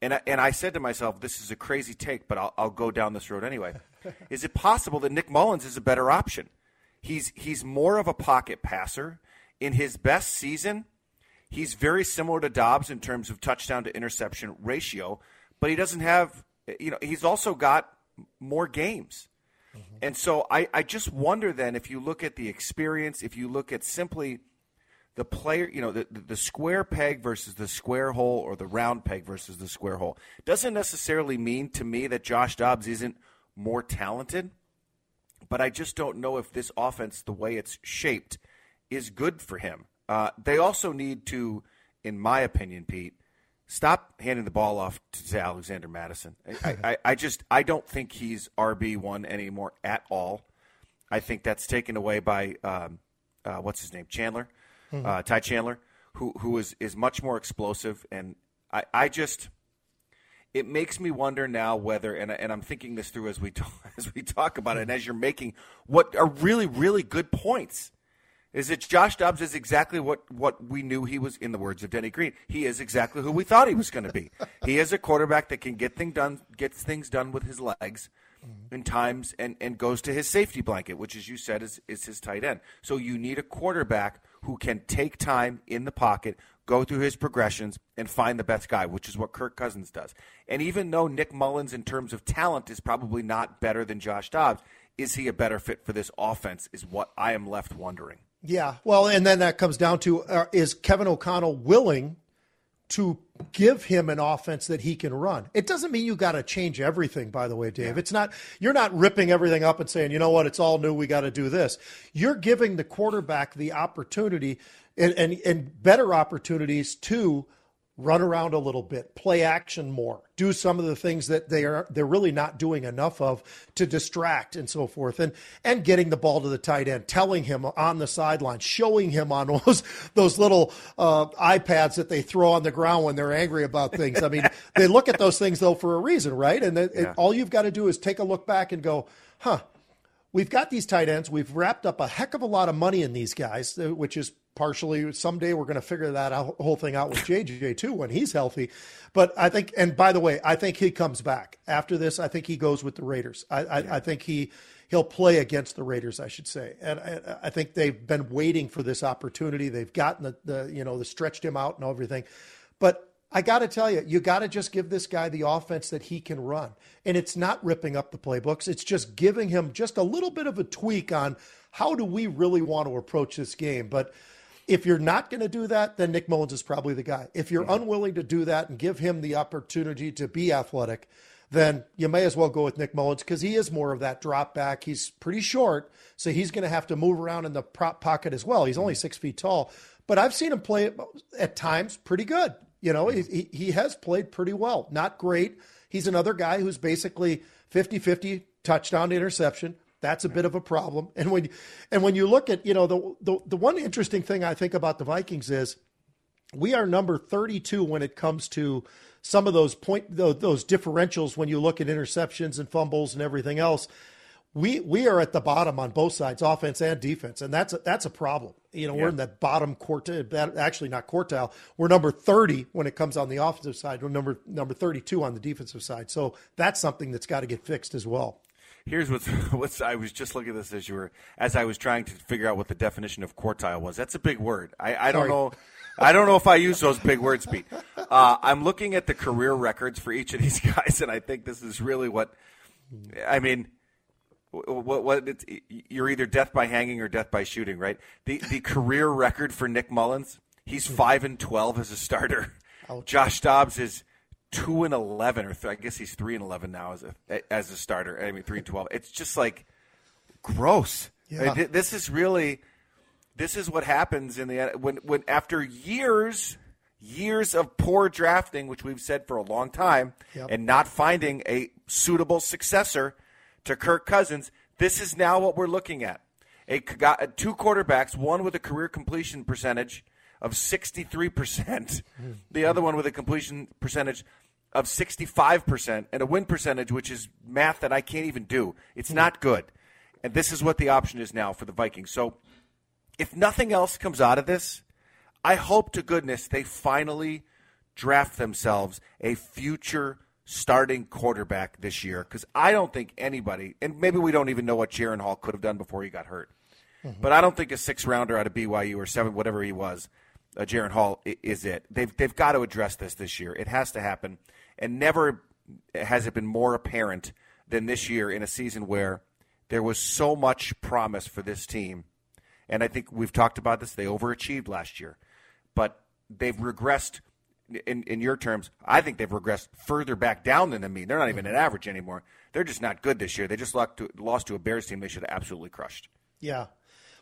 and 0.03 0.15
I, 0.15 0.21
and 0.27 0.41
I 0.41 0.51
said 0.51 0.75
to 0.75 0.81
myself, 0.81 1.21
this 1.21 1.41
is 1.41 1.51
a 1.51 1.57
crazy 1.57 1.95
take, 1.95 2.29
but 2.29 2.37
I'll, 2.37 2.53
I'll 2.59 2.71
go 2.71 2.91
down 2.91 3.15
this 3.15 3.31
road 3.31 3.43
anyway. 3.43 3.75
is 4.31 4.45
it 4.45 4.55
possible 4.55 5.01
that 5.01 5.13
Nick 5.13 5.31
Mullens 5.31 5.65
is 5.65 5.77
a 5.77 5.81
better 5.81 6.11
option? 6.11 6.51
He's 7.01 7.33
he's 7.35 7.65
more 7.65 7.99
of 7.99 8.09
a 8.09 8.15
pocket 8.15 8.63
passer. 8.63 9.21
In 9.61 9.75
his 9.75 9.97
best 9.97 10.35
season, 10.35 10.85
he's 11.55 11.75
very 11.75 12.05
similar 12.05 12.41
to 12.41 12.49
Dobbs 12.49 12.91
in 12.91 13.01
terms 13.01 13.31
of 13.31 13.41
touchdown 13.41 13.85
to 13.85 13.97
interception 13.97 14.57
ratio, 14.63 15.21
but 15.61 15.71
he 15.71 15.77
doesn't 15.77 16.01
have 16.01 16.45
you 16.81 16.91
know, 16.91 16.99
he's 17.03 17.25
also 17.25 17.55
got 17.55 17.91
more 18.41 18.67
games. 18.67 19.29
Mm-hmm. 19.77 19.97
And 20.03 20.17
so 20.17 20.47
I, 20.51 20.69
I 20.73 20.83
just 20.83 21.13
wonder 21.13 21.53
then 21.53 21.77
if 21.77 21.91
you 21.91 22.01
look 22.01 22.25
at 22.25 22.37
the 22.37 22.49
experience, 22.49 23.23
if 23.23 23.37
you 23.37 23.49
look 23.49 23.71
at 23.71 23.85
simply 23.85 24.39
the 25.17 25.25
player, 25.25 25.69
you 25.71 25.81
know, 25.81 25.93
the, 25.93 26.07
the, 26.11 26.21
the 26.21 26.37
square 26.37 26.85
peg 26.85 27.23
versus 27.23 27.55
the 27.55 27.69
square 27.69 28.13
hole 28.13 28.39
or 28.39 28.57
the 28.57 28.67
round 28.67 29.05
peg 29.05 29.27
versus 29.27 29.59
the 29.59 29.69
square 29.69 29.99
hole, 29.99 30.17
doesn't 30.45 30.73
necessarily 30.73 31.37
mean 31.37 31.69
to 31.71 31.85
me 31.85 32.07
that 32.07 32.25
Josh 32.25 32.57
Dobbs 32.57 32.89
isn't 32.89 33.17
more 33.55 33.83
talented 33.83 34.51
but 35.49 35.61
I 35.61 35.71
just 35.71 35.97
don't 35.97 36.19
know 36.19 36.39
if 36.39 36.53
this 36.53 36.71
offense, 36.77 37.23
the 37.23 37.33
way 37.33 37.57
it's 37.57 37.79
shaped, 37.83 38.39
is 38.91 39.11
good 39.11 39.41
for 39.41 39.59
him. 39.59 39.87
Uh, 40.09 40.31
they 40.43 40.59
also 40.59 40.93
need 40.93 41.27
to, 41.27 41.63
in 42.03 42.19
my 42.19 42.41
opinion, 42.41 42.85
Pete, 42.85 43.15
stop 43.67 44.21
handing 44.21 44.45
the 44.45 44.51
ball 44.51 44.79
off 44.79 45.01
to 45.13 45.41
Alexander 45.41 45.89
Mattison. 45.89 46.37
I, 46.65 46.77
I, 46.85 46.97
I 47.05 47.15
just 47.15 47.45
I 47.51 47.63
don't 47.63 47.87
think 47.87 48.13
he's 48.13 48.49
RB 48.59 48.97
one 48.97 49.25
anymore 49.25 49.73
at 49.83 50.05
all. 50.11 50.43
I 51.11 51.21
think 51.21 51.43
that's 51.43 51.67
taken 51.67 51.97
away 51.97 52.19
by 52.19 52.57
um, 52.65 52.99
uh, 53.45 53.57
what's 53.57 53.81
his 53.81 53.93
name, 53.93 54.07
Chandler, 54.09 54.49
uh, 54.93 55.23
Ty 55.23 55.41
Chandler, 55.41 55.79
who 56.15 56.33
who 56.39 56.59
is 56.59 56.77
is 56.81 56.97
much 56.97 57.23
more 57.23 57.37
explosive, 57.37 58.07
and 58.11 58.37
I, 58.73 58.85
I 58.93 59.09
just 59.09 59.49
it 60.53 60.67
makes 60.67 61.01
me 61.01 61.11
wonder 61.11 61.49
now 61.49 61.75
whether, 61.75 62.15
and, 62.15 62.31
and 62.31 62.53
I'm 62.53 62.61
thinking 62.63 62.95
this 62.95 63.11
through 63.11 63.29
as 63.29 63.41
we 63.41 63.51
talk, 63.51 63.73
as 63.99 64.15
we 64.15 64.23
talk 64.23 64.57
about 64.59 64.77
it, 64.77 64.83
and 64.83 64.91
as 64.91 65.05
you're 65.05 65.15
making 65.15 65.55
what 65.87 66.15
are 66.17 66.27
really 66.27 66.67
really 66.67 67.03
good 67.03 67.31
points, 67.31 67.93
is 68.55 68.69
that 68.69 68.81
Josh 68.81 69.17
Dobbs 69.17 69.43
is 69.43 69.55
exactly 69.55 70.01
what 70.01 70.31
what 70.33 70.65
we 70.65 70.83
knew 70.83 71.05
he 71.05 71.19
was. 71.19 71.37
In 71.37 71.53
the 71.53 71.59
words 71.59 71.83
of 71.83 71.91
Denny 71.91 72.09
Green, 72.09 72.33
he 72.49 72.65
is 72.65 72.81
exactly 72.81 73.21
who 73.21 73.33
we 73.33 73.45
thought 73.45 73.69
he 73.69 73.75
was 73.75 73.91
going 73.91 74.05
to 74.05 74.13
be. 74.13 74.31
he 74.65 74.79
is 74.79 74.93
a 74.93 74.99
quarterback 74.99 75.49
that 75.49 75.61
can 75.61 75.75
get 75.75 75.97
thing 75.97 76.13
done, 76.13 76.41
gets 76.57 76.83
things 76.83 77.11
done 77.11 77.33
with 77.33 77.43
his 77.43 77.61
legs. 77.61 78.09
In 78.71 78.83
times 78.83 79.35
and, 79.39 79.57
and 79.59 79.79
goes 79.79 80.03
to 80.03 80.13
his 80.13 80.29
safety 80.29 80.61
blanket, 80.61 80.99
which, 80.99 81.17
as 81.17 81.31
you 81.31 81.39
said, 81.39 81.63
is, 81.63 81.81
is 81.89 82.05
his 82.05 82.21
tight 82.21 82.45
end. 82.45 82.61
So 82.83 82.99
you 82.99 83.17
need 83.17 83.39
a 83.39 83.43
quarterback 83.43 84.23
who 84.43 84.59
can 84.59 84.83
take 84.87 85.17
time 85.17 85.63
in 85.67 85.87
the 85.87 85.93
pocket, 85.93 86.39
go 86.67 86.85
through 86.85 86.99
his 86.99 87.17
progressions, 87.17 87.79
and 87.97 88.09
find 88.09 88.39
the 88.39 88.45
best 88.45 88.69
guy, 88.69 88.85
which 88.85 89.09
is 89.09 89.17
what 89.17 89.33
Kirk 89.33 89.57
Cousins 89.57 89.91
does. 89.91 90.15
And 90.47 90.61
even 90.61 90.91
though 90.91 91.07
Nick 91.07 91.33
Mullens, 91.33 91.73
in 91.73 91.85
terms 91.85 92.13
of 92.13 92.27
talent, 92.27 92.69
is 92.69 92.81
probably 92.81 93.23
not 93.23 93.63
better 93.63 93.83
than 93.83 93.99
Josh 93.99 94.29
Dobbs, 94.29 94.61
is 94.99 95.15
he 95.15 95.27
a 95.27 95.33
better 95.33 95.59
fit 95.59 95.83
for 95.83 95.95
this 95.95 96.11
offense? 96.19 96.69
Is 96.71 96.85
what 96.85 97.13
I 97.17 97.33
am 97.33 97.49
left 97.49 97.75
wondering. 97.75 98.19
Yeah. 98.45 98.77
Well, 98.85 99.09
and 99.09 99.27
then 99.27 99.39
that 99.39 99.59
comes 99.59 99.77
down 99.77 100.01
to 100.01 100.23
uh, 100.25 100.47
is 100.53 100.75
Kevin 100.75 101.09
O'Connell 101.09 101.57
willing 101.57 102.17
to 102.91 103.19
give 103.53 103.85
him 103.85 104.11
an 104.11 104.19
offense 104.19 104.67
that 104.67 104.83
he 104.83 104.95
can 104.95 105.13
run? 105.13 105.49
It 105.55 105.67
doesn't 105.67 105.91
mean 105.91 106.05
you 106.05 106.15
got 106.15 106.33
to 106.33 106.43
change 106.43 106.81
everything, 106.81 107.31
by 107.31 107.49
the 107.49 107.57
way, 107.57 107.71
Dave. 107.71 107.97
It's 107.97 108.13
not, 108.13 108.33
you're 108.61 108.75
not 108.75 108.97
ripping 108.97 109.31
everything 109.31 109.65
up 109.65 109.81
and 109.81 109.89
saying, 109.89 110.13
you 110.13 110.19
know 110.19 110.31
what, 110.31 110.47
it's 110.47 110.61
all 110.61 110.79
new, 110.79 110.93
we 110.93 111.07
got 111.07 111.23
to 111.23 111.31
do 111.31 111.49
this. 111.49 111.79
You're 112.13 112.35
giving 112.35 112.77
the 112.77 112.85
quarterback 112.85 113.55
the 113.55 113.73
opportunity 113.73 114.59
and, 114.97 115.13
and, 115.15 115.41
and 115.45 115.83
better 115.83 116.15
opportunities 116.15 116.95
to 116.97 117.47
run 117.97 118.21
around 118.21 118.55
a 118.55 118.59
little 118.59 118.83
bit, 118.83 119.15
play 119.15 119.43
action 119.43 119.89
more, 119.91 120.21
do 120.37 120.53
some 120.53 120.81
of 120.81 120.85
the 120.85 120.97
things 120.97 121.29
that 121.29 121.49
they 121.49 121.65
are 121.65 121.87
they're 121.91 122.05
really 122.07 122.33
not 122.33 122.59
doing 122.59 122.83
enough 122.85 123.21
of 123.21 123.43
to 123.77 123.87
distract 123.87 124.57
and 124.57 124.69
so 124.69 124.87
forth, 124.87 125.21
and 125.21 125.33
and 125.63 125.85
getting 125.85 126.11
the 126.11 126.17
ball 126.17 126.41
to 126.41 126.49
the 126.49 126.59
tight 126.59 126.89
end, 126.89 127.07
telling 127.07 127.45
him 127.45 127.65
on 127.65 127.99
the 127.99 128.07
sideline, 128.07 128.59
showing 128.59 129.11
him 129.11 129.31
on 129.31 129.47
those 129.65 129.83
those 130.15 130.39
little 130.39 130.73
uh, 130.99 131.27
iPads 131.27 131.95
that 131.95 132.09
they 132.09 132.21
throw 132.23 132.53
on 132.53 132.63
the 132.65 132.73
ground 132.73 133.05
when 133.05 133.15
they're 133.17 133.33
angry 133.33 133.63
about 133.65 133.95
things. 133.95 134.23
I 134.23 134.29
mean, 134.29 134.49
they 134.75 134.89
look 134.89 135.09
at 135.09 135.19
those 135.19 135.39
things 135.39 135.61
though 135.61 135.75
for 135.75 135.95
a 135.95 136.01
reason, 136.01 136.35
right? 136.35 136.63
And 136.63 136.77
it, 136.77 136.91
it- 136.95 137.09
all 137.17 137.33
you've 137.33 137.51
got 137.51 137.63
to 137.63 137.71
do 137.71 137.87
is 137.89 137.97
take 137.99 138.19
a 138.19 138.25
look 138.25 138.47
back 138.47 138.73
and 138.73 138.83
go, 138.83 139.07
huh. 139.39 139.61
we've 140.33 140.51
got 140.51 140.71
these 140.71 140.85
tight 140.87 141.09
ends. 141.09 141.31
We've 141.31 141.55
wrapped 141.55 141.87
up 141.87 142.01
a 142.01 142.09
heck 142.09 142.35
of 142.35 142.43
a 142.43 142.47
lot 142.47 142.69
of 142.69 142.75
money 142.75 143.03
in 143.03 143.13
these 143.13 143.35
guys, 143.35 143.79
uh, 143.79 143.95
which 143.95 144.17
is 144.17 144.33
partially 144.55 145.13
someday 145.13 145.53
we're 145.53 145.65
going 145.65 145.75
to 145.75 145.83
figure 145.83 146.13
that 146.13 146.33
out, 146.33 146.57
whole 146.59 146.77
thing 146.77 146.95
out 146.95 147.11
with 147.11 147.19
JJ 147.21 147.77
too 147.77 147.93
when 147.93 148.11
he's 148.11 148.33
healthy. 148.33 148.71
But 149.13 149.33
I 149.37 149.49
think, 149.49 149.73
and 149.77 149.97
by 149.97 150.13
the 150.13 150.21
way, 150.21 150.41
I 150.45 150.57
think 150.57 150.77
he 150.77 150.91
comes 150.91 151.21
back 151.21 151.59
after 151.67 151.99
this. 151.99 152.19
I 152.19 152.29
think 152.29 152.47
he 152.47 152.57
goes 152.57 152.83
with 152.85 152.97
the 152.97 153.05
Raiders. 153.05 153.45
I, 153.51 153.65
I, 153.65 153.79
I 153.97 154.01
think 154.01 154.23
he 154.23 154.53
he'll 154.89 155.05
play 155.05 155.39
against 155.39 155.77
the 155.77 155.83
Raiders, 155.83 156.21
I 156.21 156.29
should 156.29 156.47
say. 156.47 156.75
And 156.81 157.01
I, 157.01 157.39
I, 157.45 157.51
think 157.51 157.75
they've 157.75 158.07
been 158.07 158.29
waiting 158.29 158.69
for 158.69 158.83
this 158.83 159.03
opportunity. 159.03 159.69
They've 159.69 159.93
gotten 159.93 160.25
the, 160.25 160.37
the 160.45 160.73
you 160.73 160.85
know 160.85 160.99
the 160.99 161.05
stretched 161.05 161.45
him 161.45 161.57
out 161.57 161.79
and 161.79 161.89
everything. 161.89 162.25
But 162.79 163.11
I 163.33 163.43
got 163.43 163.61
to 163.61 163.69
tell 163.69 163.91
you, 163.91 164.05
you 164.07 164.21
got 164.21 164.41
to 164.41 164.49
just 164.49 164.71
give 164.71 164.91
this 164.91 165.09
guy 165.09 165.29
the 165.29 165.43
offense 165.43 165.91
that 165.91 166.03
he 166.03 166.21
can 166.21 166.39
run. 166.39 166.73
And 167.05 167.17
it's 167.17 167.37
not 167.37 167.65
ripping 167.65 167.97
up 167.97 168.13
the 168.13 168.19
playbooks. 168.19 168.69
It's 168.69 168.85
just 168.85 169.17
giving 169.17 169.49
him 169.49 169.73
just 169.73 169.97
a 169.97 170.05
little 170.05 170.31
bit 170.31 170.47
of 170.47 170.61
a 170.61 170.65
tweak 170.65 171.11
on 171.11 171.37
how 171.73 171.97
do 171.97 172.05
we 172.05 172.29
really 172.29 172.63
want 172.63 172.87
to 172.87 172.97
approach 172.97 173.35
this 173.35 173.57
game. 173.57 173.89
But 173.89 174.15
if 174.67 174.87
you're 174.87 174.99
not 174.99 175.31
going 175.31 175.41
to 175.41 175.49
do 175.49 175.67
that, 175.67 175.97
then 175.97 176.13
Nick 176.13 176.29
Mullens 176.29 176.53
is 176.53 176.63
probably 176.63 176.95
the 176.95 177.03
guy. 177.03 177.29
If 177.35 177.51
you're 177.51 177.65
mm-hmm. 177.65 177.83
unwilling 177.83 178.15
to 178.15 178.23
do 178.23 178.45
that 178.47 178.69
and 178.69 178.79
give 178.79 178.99
him 178.99 179.21
the 179.21 179.37
opportunity 179.37 180.11
to 180.13 180.29
be 180.29 180.53
athletic, 180.53 181.09
then 181.51 181.85
you 181.97 182.09
may 182.09 182.25
as 182.25 182.37
well 182.37 182.49
go 182.49 182.65
with 182.65 182.79
Nick 182.79 182.95
Mullens 182.95 183.21
because 183.21 183.41
he 183.41 183.55
is 183.55 183.71
more 183.71 183.93
of 183.93 184.01
that 184.01 184.21
drop 184.21 184.55
back. 184.55 184.85
He's 184.85 185.11
pretty 185.11 185.41
short, 185.41 185.93
so 186.17 186.31
he's 186.31 186.51
going 186.51 186.63
to 186.63 186.69
have 186.69 186.87
to 186.89 186.97
move 186.97 187.21
around 187.21 187.45
in 187.45 187.53
the 187.53 187.63
prop 187.63 188.01
pocket 188.01 188.33
as 188.33 188.45
well. 188.45 188.65
He's 188.65 188.79
only 188.79 188.95
mm-hmm. 188.95 189.01
six 189.01 189.17
feet 189.17 189.37
tall, 189.37 189.71
but 190.07 190.19
I've 190.19 190.35
seen 190.35 190.53
him 190.53 190.61
play 190.61 190.91
at 191.39 191.57
times 191.57 191.97
pretty 191.97 192.25
good. 192.25 192.55
You 192.81 192.93
know, 192.93 193.07
mm-hmm. 193.07 193.33
he, 193.33 193.49
he 193.53 193.71
has 193.73 193.95
played 193.95 194.33
pretty 194.33 194.53
well. 194.53 194.89
Not 194.91 195.19
great. 195.19 195.59
He's 195.89 196.07
another 196.07 196.35
guy 196.35 196.61
who's 196.61 196.79
basically 196.79 197.43
50 197.71 197.99
50 197.99 198.47
touchdown 198.63 199.11
to 199.11 199.17
interception. 199.17 199.77
That's 200.05 200.27
a 200.27 200.29
bit 200.29 200.45
of 200.45 200.55
a 200.55 200.61
problem. 200.61 201.09
And 201.17 201.31
when 201.31 201.49
and 201.91 202.03
when 202.03 202.15
you 202.15 202.27
look 202.27 202.51
at, 202.51 202.67
you 202.67 202.75
know, 202.75 202.87
the, 202.87 203.17
the 203.23 203.39
the 203.47 203.57
one 203.57 203.79
interesting 203.79 204.23
thing 204.23 204.45
I 204.45 204.53
think 204.53 204.75
about 204.75 204.99
the 204.99 205.05
Vikings 205.05 205.51
is 205.51 205.77
we 206.55 206.75
are 206.75 206.87
number 206.87 207.17
32 207.17 207.83
when 207.83 208.03
it 208.03 208.15
comes 208.15 208.47
to 208.51 208.85
some 209.23 209.47
of 209.47 209.55
those 209.55 209.75
point 209.75 210.15
those 210.15 210.63
differentials 210.63 211.39
when 211.39 211.49
you 211.49 211.59
look 211.59 211.81
at 211.81 211.87
interceptions 211.87 212.59
and 212.59 212.69
fumbles 212.69 213.15
and 213.15 213.23
everything 213.23 213.59
else 213.59 213.89
we 214.55 214.79
we 214.81 215.09
are 215.09 215.21
at 215.21 215.33
the 215.33 215.41
bottom 215.41 215.81
on 215.81 215.91
both 215.91 216.13
sides, 216.13 216.41
offense 216.41 216.81
and 216.81 217.01
defense, 217.01 217.43
and 217.43 217.53
that's 217.53 217.73
a, 217.73 217.79
that's 217.79 218.07
a 218.07 218.11
problem. 218.11 218.55
You 218.73 218.87
know, 218.87 218.95
yeah. 218.95 219.03
we're 219.03 219.09
in 219.09 219.17
that 219.17 219.41
bottom 219.41 219.75
quartile, 219.75 220.57
actually 220.57 220.89
not 220.91 221.09
quartile. 221.09 221.53
We're 221.77 221.89
number 221.89 222.13
thirty 222.13 222.67
when 222.73 222.87
it 222.87 222.95
comes 222.95 223.17
on 223.17 223.29
the 223.29 223.39
offensive 223.39 223.77
side. 223.77 224.03
We're 224.03 224.09
number 224.09 224.39
number 224.47 224.73
thirty 224.73 225.01
two 225.01 225.25
on 225.25 225.35
the 225.35 225.41
defensive 225.41 225.83
side. 225.83 226.11
So 226.11 226.37
that's 226.55 226.81
something 226.81 227.11
that's 227.11 227.27
got 227.27 227.41
to 227.41 227.47
get 227.47 227.65
fixed 227.65 227.95
as 227.95 228.07
well. 228.07 228.41
Here's 228.87 229.11
what's 229.11 229.27
what's 229.53 229.81
I 229.81 229.95
was 229.95 230.13
just 230.13 230.35
looking 230.35 230.51
at 230.51 230.57
this 230.57 230.73
as 230.73 230.89
you 230.89 230.95
were 230.95 231.11
as 231.39 231.57
I 231.57 231.65
was 231.65 231.79
trying 231.79 232.05
to 232.05 232.13
figure 232.13 232.49
out 232.49 232.57
what 232.57 232.69
the 232.69 232.75
definition 232.75 233.23
of 233.23 233.37
quartile 233.37 233.81
was. 233.81 233.97
That's 233.97 234.15
a 234.15 234.19
big 234.19 234.39
word. 234.39 234.75
I, 234.79 235.09
I 235.09 235.13
don't 235.13 235.29
know. 235.29 235.53
I 235.99 236.13
don't 236.13 236.27
know 236.27 236.37
if 236.37 236.47
I 236.47 236.57
use 236.57 236.81
those 236.81 236.99
big 236.99 237.21
words, 237.21 237.47
Pete. 237.47 237.67
Uh, 237.97 238.37
I'm 238.43 238.65
looking 238.65 238.95
at 238.95 239.07
the 239.07 239.15
career 239.15 239.53
records 239.53 240.01
for 240.01 240.13
each 240.13 240.35
of 240.35 240.41
these 240.41 240.59
guys, 240.75 241.01
and 241.01 241.11
I 241.11 241.21
think 241.21 241.45
this 241.45 241.63
is 241.63 241.81
really 241.81 242.09
what. 242.09 242.35
I 243.27 243.39
mean, 243.39 243.69
what 244.51 245.05
what 245.05 245.29
it's, 245.29 245.45
you're 245.89 246.09
either 246.09 246.27
death 246.27 246.53
by 246.53 246.67
hanging 246.67 247.01
or 247.01 247.09
death 247.09 247.31
by 247.31 247.45
shooting, 247.45 247.79
right? 247.79 247.99
The 248.27 248.39
the 248.39 248.61
career 248.61 249.09
record 249.09 249.53
for 249.53 249.69
Nick 249.69 249.91
Mullens, 249.91 250.41
he's 250.67 250.87
five 250.87 251.25
and 251.25 251.39
twelve 251.39 251.79
as 251.79 251.91
a 251.91 251.97
starter. 251.97 252.53
Ouch. 252.91 253.07
Josh 253.07 253.41
Dobbs 253.41 253.79
is 253.79 254.05
two 254.55 254.85
and 254.85 254.95
eleven, 254.95 255.47
or 255.47 255.55
th- 255.55 255.79
I 255.79 255.81
guess 255.81 255.97
he's 255.97 256.15
three 256.15 256.35
and 256.35 256.43
eleven 256.43 256.71
now 256.71 256.93
as 256.93 257.05
a 257.05 257.53
as 257.53 257.71
a 257.71 257.77
starter. 257.77 258.25
I 258.25 258.33
mean, 258.33 258.43
three 258.43 258.59
and 258.59 258.67
twelve. 258.67 258.89
It's 258.91 259.11
just 259.11 259.37
like 259.37 259.67
gross. 260.43 261.11
Yeah. 261.29 261.55
This 261.55 261.93
is 261.93 262.09
really 262.09 262.61
this 263.37 263.57
is 263.57 263.69
what 263.69 263.85
happens 263.85 264.39
in 264.39 264.49
the 264.49 264.73
when 264.79 264.97
when 264.99 265.25
after 265.27 265.63
years 265.63 266.57
years 267.01 267.55
of 267.55 267.77
poor 267.77 268.09
drafting, 268.09 268.67
which 268.67 268.83
we've 268.83 269.01
said 269.01 269.27
for 269.27 269.37
a 269.37 269.43
long 269.43 269.71
time, 269.71 270.15
yep. 270.35 270.47
and 270.51 270.65
not 270.65 270.89
finding 270.89 271.43
a 271.47 271.71
suitable 271.87 272.41
successor 272.41 273.15
to 273.65 273.77
Kirk 273.77 274.07
Cousins, 274.07 274.51
this 274.79 275.01
is 275.01 275.17
now 275.17 275.39
what 275.39 275.57
we're 275.57 275.67
looking 275.67 276.03
at. 276.03 276.23
A, 276.67 276.81
uh, 277.03 277.27
two 277.37 277.55
quarterbacks, 277.55 278.17
one 278.17 278.43
with 278.43 278.55
a 278.55 278.59
career 278.59 278.89
completion 278.89 279.45
percentage 279.45 280.03
of 280.41 280.53
63%, 280.53 281.31
mm. 281.31 282.03
the 282.51 282.65
other 282.65 282.81
one 282.81 282.97
with 282.97 283.07
a 283.07 283.11
completion 283.11 283.69
percentage 283.81 284.25
of 284.75 284.87
65%, 284.87 286.07
and 286.13 286.23
a 286.23 286.27
win 286.27 286.45
percentage, 286.45 286.91
which 286.91 287.11
is 287.11 287.29
math 287.47 287.81
that 287.81 287.93
I 287.93 288.01
can't 288.01 288.27
even 288.27 288.45
do. 288.45 288.75
It's 288.97 289.13
not 289.13 289.41
good. 289.41 289.65
And 290.23 290.35
this 290.35 290.53
is 290.53 290.63
what 290.63 290.79
the 290.79 290.89
option 290.89 291.21
is 291.21 291.35
now 291.35 291.53
for 291.53 291.65
the 291.65 291.73
Vikings. 291.73 292.11
So 292.11 292.39
if 293.19 293.37
nothing 293.37 293.73
else 293.73 293.97
comes 293.99 294.21
out 294.21 294.39
of 294.39 294.47
this, 294.47 294.83
I 295.45 295.57
hope 295.57 295.93
to 295.93 296.03
goodness 296.03 296.49
they 296.49 296.63
finally 296.63 297.43
draft 297.95 298.39
themselves 298.39 299.01
a 299.21 299.35
future 299.35 300.19
starting 300.45 301.07
quarterback 301.07 301.81
this 301.81 302.05
year 302.05 302.25
because 302.25 302.45
I 302.55 302.73
don't 302.73 302.93
think 302.93 303.13
anybody, 303.17 303.77
and 303.81 304.01
maybe 304.01 304.19
we 304.19 304.33
don't 304.33 304.49
even 304.49 304.67
know 304.67 304.77
what 304.77 304.91
Jaren 304.91 305.21
Hall 305.21 305.37
could 305.37 305.55
have 305.55 305.63
done 305.63 305.79
before 305.79 306.03
he 306.03 306.11
got 306.11 306.27
hurt, 306.27 306.51
mm-hmm. 307.05 307.21
but 307.21 307.33
I 307.33 307.41
don't 307.41 307.57
think 307.57 307.73
a 307.73 307.77
six 307.77 308.07
rounder 308.07 308.37
out 308.37 308.47
of 308.47 308.55
BYU 308.55 308.97
or 308.97 309.07
seven, 309.07 309.35
whatever 309.35 309.63
he 309.63 309.73
was, 309.73 310.09
uh, 310.57 310.63
Jaren 310.63 310.91
Hall 310.91 311.21
is 311.25 311.65
it. 311.65 311.85
They've 311.91 312.15
they've 312.17 312.35
got 312.35 312.53
to 312.53 312.61
address 312.61 312.97
this 312.97 313.15
this 313.15 313.41
year. 313.41 313.53
It 313.55 313.69
has 313.69 313.93
to 313.93 314.01
happen, 314.01 314.39
and 314.79 314.99
never 314.99 315.43
has 315.95 316.27
it 316.27 316.35
been 316.35 316.47
more 316.47 316.75
apparent 316.75 317.33
than 317.69 317.87
this 317.87 318.09
year 318.09 318.31
in 318.31 318.43
a 318.43 318.47
season 318.47 318.87
where 318.87 319.23
there 319.69 319.83
was 319.83 319.99
so 319.99 320.37
much 320.37 320.79
promise 320.81 321.27
for 321.27 321.43
this 321.43 321.67
team, 321.67 322.05
and 322.69 322.83
I 322.83 322.89
think 322.89 323.11
we've 323.11 323.33
talked 323.33 323.59
about 323.59 323.81
this. 323.81 323.93
They 323.93 324.05
overachieved 324.05 324.69
last 324.69 325.01
year, 325.01 325.17
but 325.75 326.01
they've 326.29 326.57
regressed 326.57 327.21
in, 327.87 328.03
in 328.05 328.21
your 328.21 328.37
terms, 328.37 328.71
I 328.85 329.01
think 329.01 329.19
they've 329.19 329.29
regressed 329.29 329.69
further 329.87 330.17
back 330.17 330.45
down 330.45 330.71
than 330.71 330.83
the 330.83 330.89
mean. 330.89 331.09
They're 331.09 331.19
not 331.19 331.29
even 331.29 331.47
an 331.47 331.55
average 331.55 331.89
anymore. 331.89 332.23
They're 332.53 332.65
just 332.65 332.83
not 332.83 333.03
good 333.03 333.19
this 333.19 333.39
year. 333.39 333.49
They 333.49 333.57
just 333.57 333.75
lost 333.75 333.97
to, 333.99 334.09
lost 334.19 334.47
to 334.49 334.55
a 334.55 334.59
Bears 334.59 334.87
team 334.87 335.01
they 335.01 335.09
should 335.09 335.23
have 335.23 335.35
absolutely 335.35 335.71
crushed. 335.71 336.09
Yeah. 336.41 336.67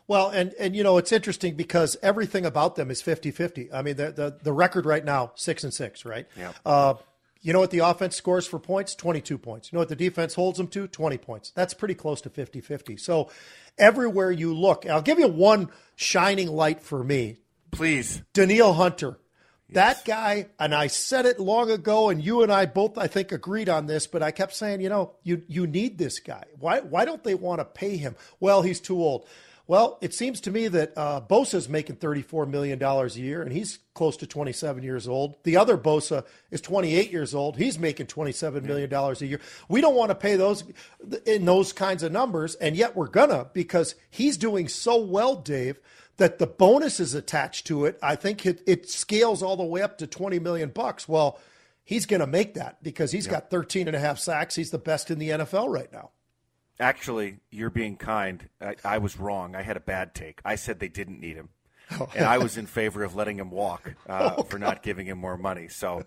Well, 0.07 0.29
and, 0.29 0.53
and 0.59 0.75
you 0.75 0.83
know, 0.83 0.97
it's 0.97 1.13
interesting 1.13 1.55
because 1.55 1.95
everything 2.03 2.45
about 2.45 2.75
them 2.75 2.91
is 2.91 3.01
50 3.01 3.31
50. 3.31 3.71
I 3.71 3.81
mean, 3.81 3.95
the, 3.95 4.11
the, 4.11 4.37
the, 4.43 4.51
record 4.51 4.85
right 4.85 5.03
now, 5.03 5.31
six 5.35 5.63
and 5.63 5.73
six, 5.73 6.03
right? 6.03 6.27
Yeah. 6.37 6.51
Uh, 6.65 6.95
you 7.43 7.53
know 7.53 7.59
what 7.59 7.69
the 7.69 7.79
offense 7.79 8.15
scores 8.15 8.47
for 8.47 8.57
points? 8.57 8.95
22 8.95 9.37
points. 9.37 9.71
You 9.71 9.75
know 9.75 9.81
what 9.81 9.89
the 9.89 9.95
defense 9.95 10.33
holds 10.33 10.57
them 10.57 10.67
to? 10.69 10.87
20 10.87 11.17
points. 11.19 11.51
That's 11.51 11.75
pretty 11.75 11.93
close 11.93 12.21
to 12.21 12.31
50 12.31 12.61
50. 12.61 12.97
So 12.97 13.29
everywhere 13.77 14.31
you 14.31 14.55
look, 14.55 14.87
I'll 14.87 15.01
give 15.01 15.19
you 15.19 15.27
one 15.27 15.69
shining 15.95 16.47
light 16.47 16.81
for 16.81 17.03
me. 17.03 17.37
Please. 17.71 18.23
Danielle 18.33 18.73
Hunter 18.73 19.19
that 19.73 20.05
guy, 20.05 20.47
and 20.59 20.73
I 20.73 20.87
said 20.87 21.25
it 21.25 21.39
long 21.39 21.69
ago, 21.69 22.09
and 22.09 22.23
you 22.23 22.43
and 22.43 22.51
I 22.51 22.65
both, 22.65 22.97
I 22.97 23.07
think, 23.07 23.31
agreed 23.31 23.69
on 23.69 23.87
this. 23.87 24.07
But 24.07 24.23
I 24.23 24.31
kept 24.31 24.53
saying, 24.53 24.81
you 24.81 24.89
know, 24.89 25.13
you 25.23 25.43
you 25.47 25.67
need 25.67 25.97
this 25.97 26.19
guy. 26.19 26.45
Why 26.59 26.79
why 26.79 27.05
don't 27.05 27.23
they 27.23 27.35
want 27.35 27.59
to 27.59 27.65
pay 27.65 27.97
him? 27.97 28.15
Well, 28.39 28.61
he's 28.61 28.79
too 28.79 29.01
old. 29.01 29.27
Well, 29.65 29.97
it 30.01 30.13
seems 30.13 30.41
to 30.41 30.51
me 30.51 30.67
that 30.67 30.91
uh, 30.97 31.21
Bosa's 31.21 31.69
making 31.69 31.95
$34 31.95 32.49
million 32.49 32.83
a 32.83 33.07
year, 33.07 33.41
and 33.41 33.51
he's 33.51 33.79
close 33.93 34.17
to 34.17 34.27
27 34.27 34.83
years 34.83 35.07
old. 35.07 35.37
The 35.43 35.55
other 35.55 35.77
Bosa 35.77 36.25
is 36.51 36.59
28 36.59 37.11
years 37.11 37.33
old. 37.33 37.55
He's 37.55 37.79
making 37.79 38.07
$27 38.07 38.63
million 38.63 38.93
a 38.93 39.13
year. 39.25 39.39
We 39.69 39.79
don't 39.79 39.95
want 39.95 40.09
to 40.09 40.15
pay 40.15 40.35
those 40.35 40.65
in 41.25 41.45
those 41.45 41.71
kinds 41.71 42.03
of 42.03 42.11
numbers, 42.11 42.55
and 42.55 42.75
yet 42.75 42.97
we're 42.97 43.07
going 43.07 43.29
to 43.29 43.47
because 43.53 43.95
he's 44.09 44.35
doing 44.35 44.67
so 44.67 44.97
well, 44.97 45.37
Dave, 45.37 45.79
that 46.17 46.39
the 46.39 46.47
bonus 46.47 46.99
is 46.99 47.13
attached 47.13 47.65
to 47.67 47.85
it. 47.85 47.97
I 48.03 48.17
think 48.17 48.45
it, 48.45 48.61
it 48.67 48.89
scales 48.89 49.41
all 49.41 49.55
the 49.55 49.63
way 49.63 49.81
up 49.81 49.97
to 49.99 50.07
20 50.07 50.39
million 50.39 50.69
bucks. 50.69 51.07
Well, 51.07 51.39
he's 51.85 52.05
going 52.05 52.19
to 52.19 52.27
make 52.27 52.55
that 52.55 52.83
because 52.83 53.13
he's 53.13 53.27
got 53.27 53.49
13 53.49 53.87
and 53.87 53.95
a 53.95 53.99
half 53.99 54.19
sacks. 54.19 54.55
He's 54.55 54.71
the 54.71 54.77
best 54.77 55.09
in 55.09 55.19
the 55.19 55.29
NFL 55.29 55.69
right 55.69 55.91
now. 55.91 56.11
Actually, 56.79 57.37
you're 57.51 57.69
being 57.69 57.97
kind. 57.97 58.49
I, 58.61 58.75
I 58.83 58.97
was 58.97 59.19
wrong. 59.19 59.55
I 59.55 59.61
had 59.61 59.77
a 59.77 59.81
bad 59.81 60.15
take. 60.15 60.41
I 60.43 60.55
said 60.55 60.79
they 60.79 60.87
didn't 60.87 61.19
need 61.19 61.35
him. 61.35 61.49
Oh. 61.91 62.09
and 62.15 62.25
I 62.25 62.37
was 62.37 62.57
in 62.57 62.65
favor 62.65 63.03
of 63.03 63.15
letting 63.15 63.37
him 63.37 63.51
walk 63.51 63.93
uh, 64.07 64.35
oh, 64.37 64.43
for 64.43 64.57
not 64.57 64.83
giving 64.83 65.05
him 65.05 65.17
more 65.17 65.37
money. 65.37 65.67
So 65.67 66.03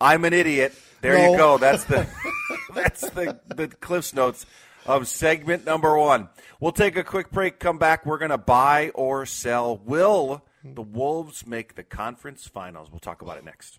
I'm 0.00 0.24
an 0.24 0.32
idiot. 0.32 0.74
There 1.00 1.16
no. 1.16 1.32
you 1.32 1.36
go. 1.36 1.58
That's 1.58 1.84
the 1.84 2.06
that's 2.74 3.08
the 3.10 3.38
the 3.54 3.68
Cliffs 3.68 4.14
notes 4.14 4.46
of 4.86 5.08
segment 5.08 5.64
number 5.64 5.96
one. 5.98 6.28
We'll 6.60 6.72
take 6.72 6.96
a 6.96 7.04
quick 7.04 7.30
break, 7.30 7.58
come 7.58 7.78
back. 7.78 8.04
We're 8.04 8.18
going 8.18 8.30
to 8.30 8.38
buy 8.38 8.90
or 8.94 9.26
sell. 9.26 9.76
Will 9.78 10.44
the 10.62 10.82
Wolves 10.82 11.46
make 11.46 11.74
the 11.74 11.82
conference 11.82 12.46
finals? 12.46 12.90
We'll 12.90 13.00
talk 13.00 13.22
about 13.22 13.38
it 13.38 13.44
next. 13.44 13.78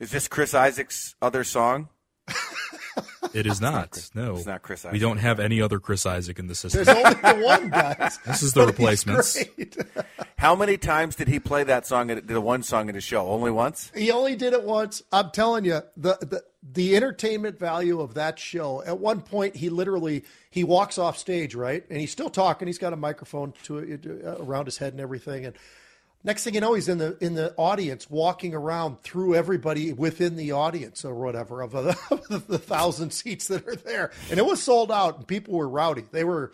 Is 0.00 0.10
this 0.10 0.26
Chris 0.26 0.54
Isaak's 0.54 1.14
other 1.22 1.44
song? 1.44 1.88
It 3.32 3.46
is 3.46 3.60
not. 3.60 4.10
no, 4.14 4.34
It's 4.36 4.46
not 4.46 4.62
Chris 4.62 4.84
We 4.90 4.98
don't 4.98 5.18
have 5.18 5.38
any 5.38 5.62
other 5.62 5.78
Chris 5.78 6.04
Isaak 6.04 6.38
in 6.38 6.48
the 6.48 6.54
system. 6.54 6.84
There's 6.84 6.96
only 6.96 7.14
the 7.14 7.44
one, 7.44 7.68
guys. 7.70 8.18
This 8.26 8.42
is 8.42 8.52
the 8.54 8.60
But 8.62 8.66
he's 8.76 8.78
replacements. 9.06 9.44
great. 9.54 9.76
How 10.36 10.56
many 10.56 10.76
times 10.76 11.14
did 11.16 11.28
he 11.28 11.38
play 11.38 11.62
that 11.64 11.86
song? 11.86 12.10
At, 12.10 12.26
the 12.26 12.40
one 12.40 12.62
song 12.62 12.88
in 12.88 12.94
his 12.96 13.04
show? 13.04 13.28
Only 13.28 13.50
once. 13.52 13.92
He 13.94 14.10
only 14.10 14.34
did 14.34 14.52
it 14.52 14.64
once. 14.64 15.02
I'm 15.12 15.30
telling 15.30 15.64
you, 15.64 15.82
the, 15.96 16.16
the 16.20 16.42
the 16.62 16.96
entertainment 16.96 17.58
value 17.58 18.00
of 18.00 18.14
that 18.14 18.38
show. 18.38 18.82
At 18.84 18.98
one 18.98 19.20
point, 19.20 19.54
he 19.54 19.70
literally 19.70 20.24
he 20.50 20.64
walks 20.64 20.98
off 20.98 21.16
stage, 21.16 21.54
right, 21.54 21.84
and 21.88 22.00
he's 22.00 22.10
still 22.10 22.30
talking. 22.30 22.66
He's 22.66 22.78
got 22.78 22.92
a 22.92 22.96
microphone 22.96 23.52
to 23.64 24.22
uh, 24.26 24.42
around 24.42 24.64
his 24.64 24.78
head 24.78 24.92
and 24.92 25.00
everything. 25.00 25.46
And 25.46 25.54
next 26.24 26.44
thing 26.44 26.54
you 26.54 26.60
know, 26.60 26.74
he's 26.74 26.88
in 26.88 26.98
the 26.98 27.16
in 27.20 27.34
the 27.34 27.54
audience, 27.56 28.08
walking 28.10 28.54
around 28.54 29.02
through 29.02 29.34
everybody 29.34 29.92
within 29.92 30.36
the 30.36 30.52
audience 30.52 31.04
or 31.04 31.14
whatever 31.14 31.62
of 31.62 31.72
the, 31.72 31.96
of 32.30 32.46
the 32.46 32.58
thousand 32.58 33.12
seats 33.12 33.48
that 33.48 33.66
are 33.66 33.76
there. 33.76 34.10
And 34.30 34.38
it 34.38 34.46
was 34.46 34.62
sold 34.62 34.90
out, 34.90 35.18
and 35.18 35.26
people 35.26 35.54
were 35.54 35.68
rowdy. 35.68 36.04
They 36.10 36.24
were 36.24 36.52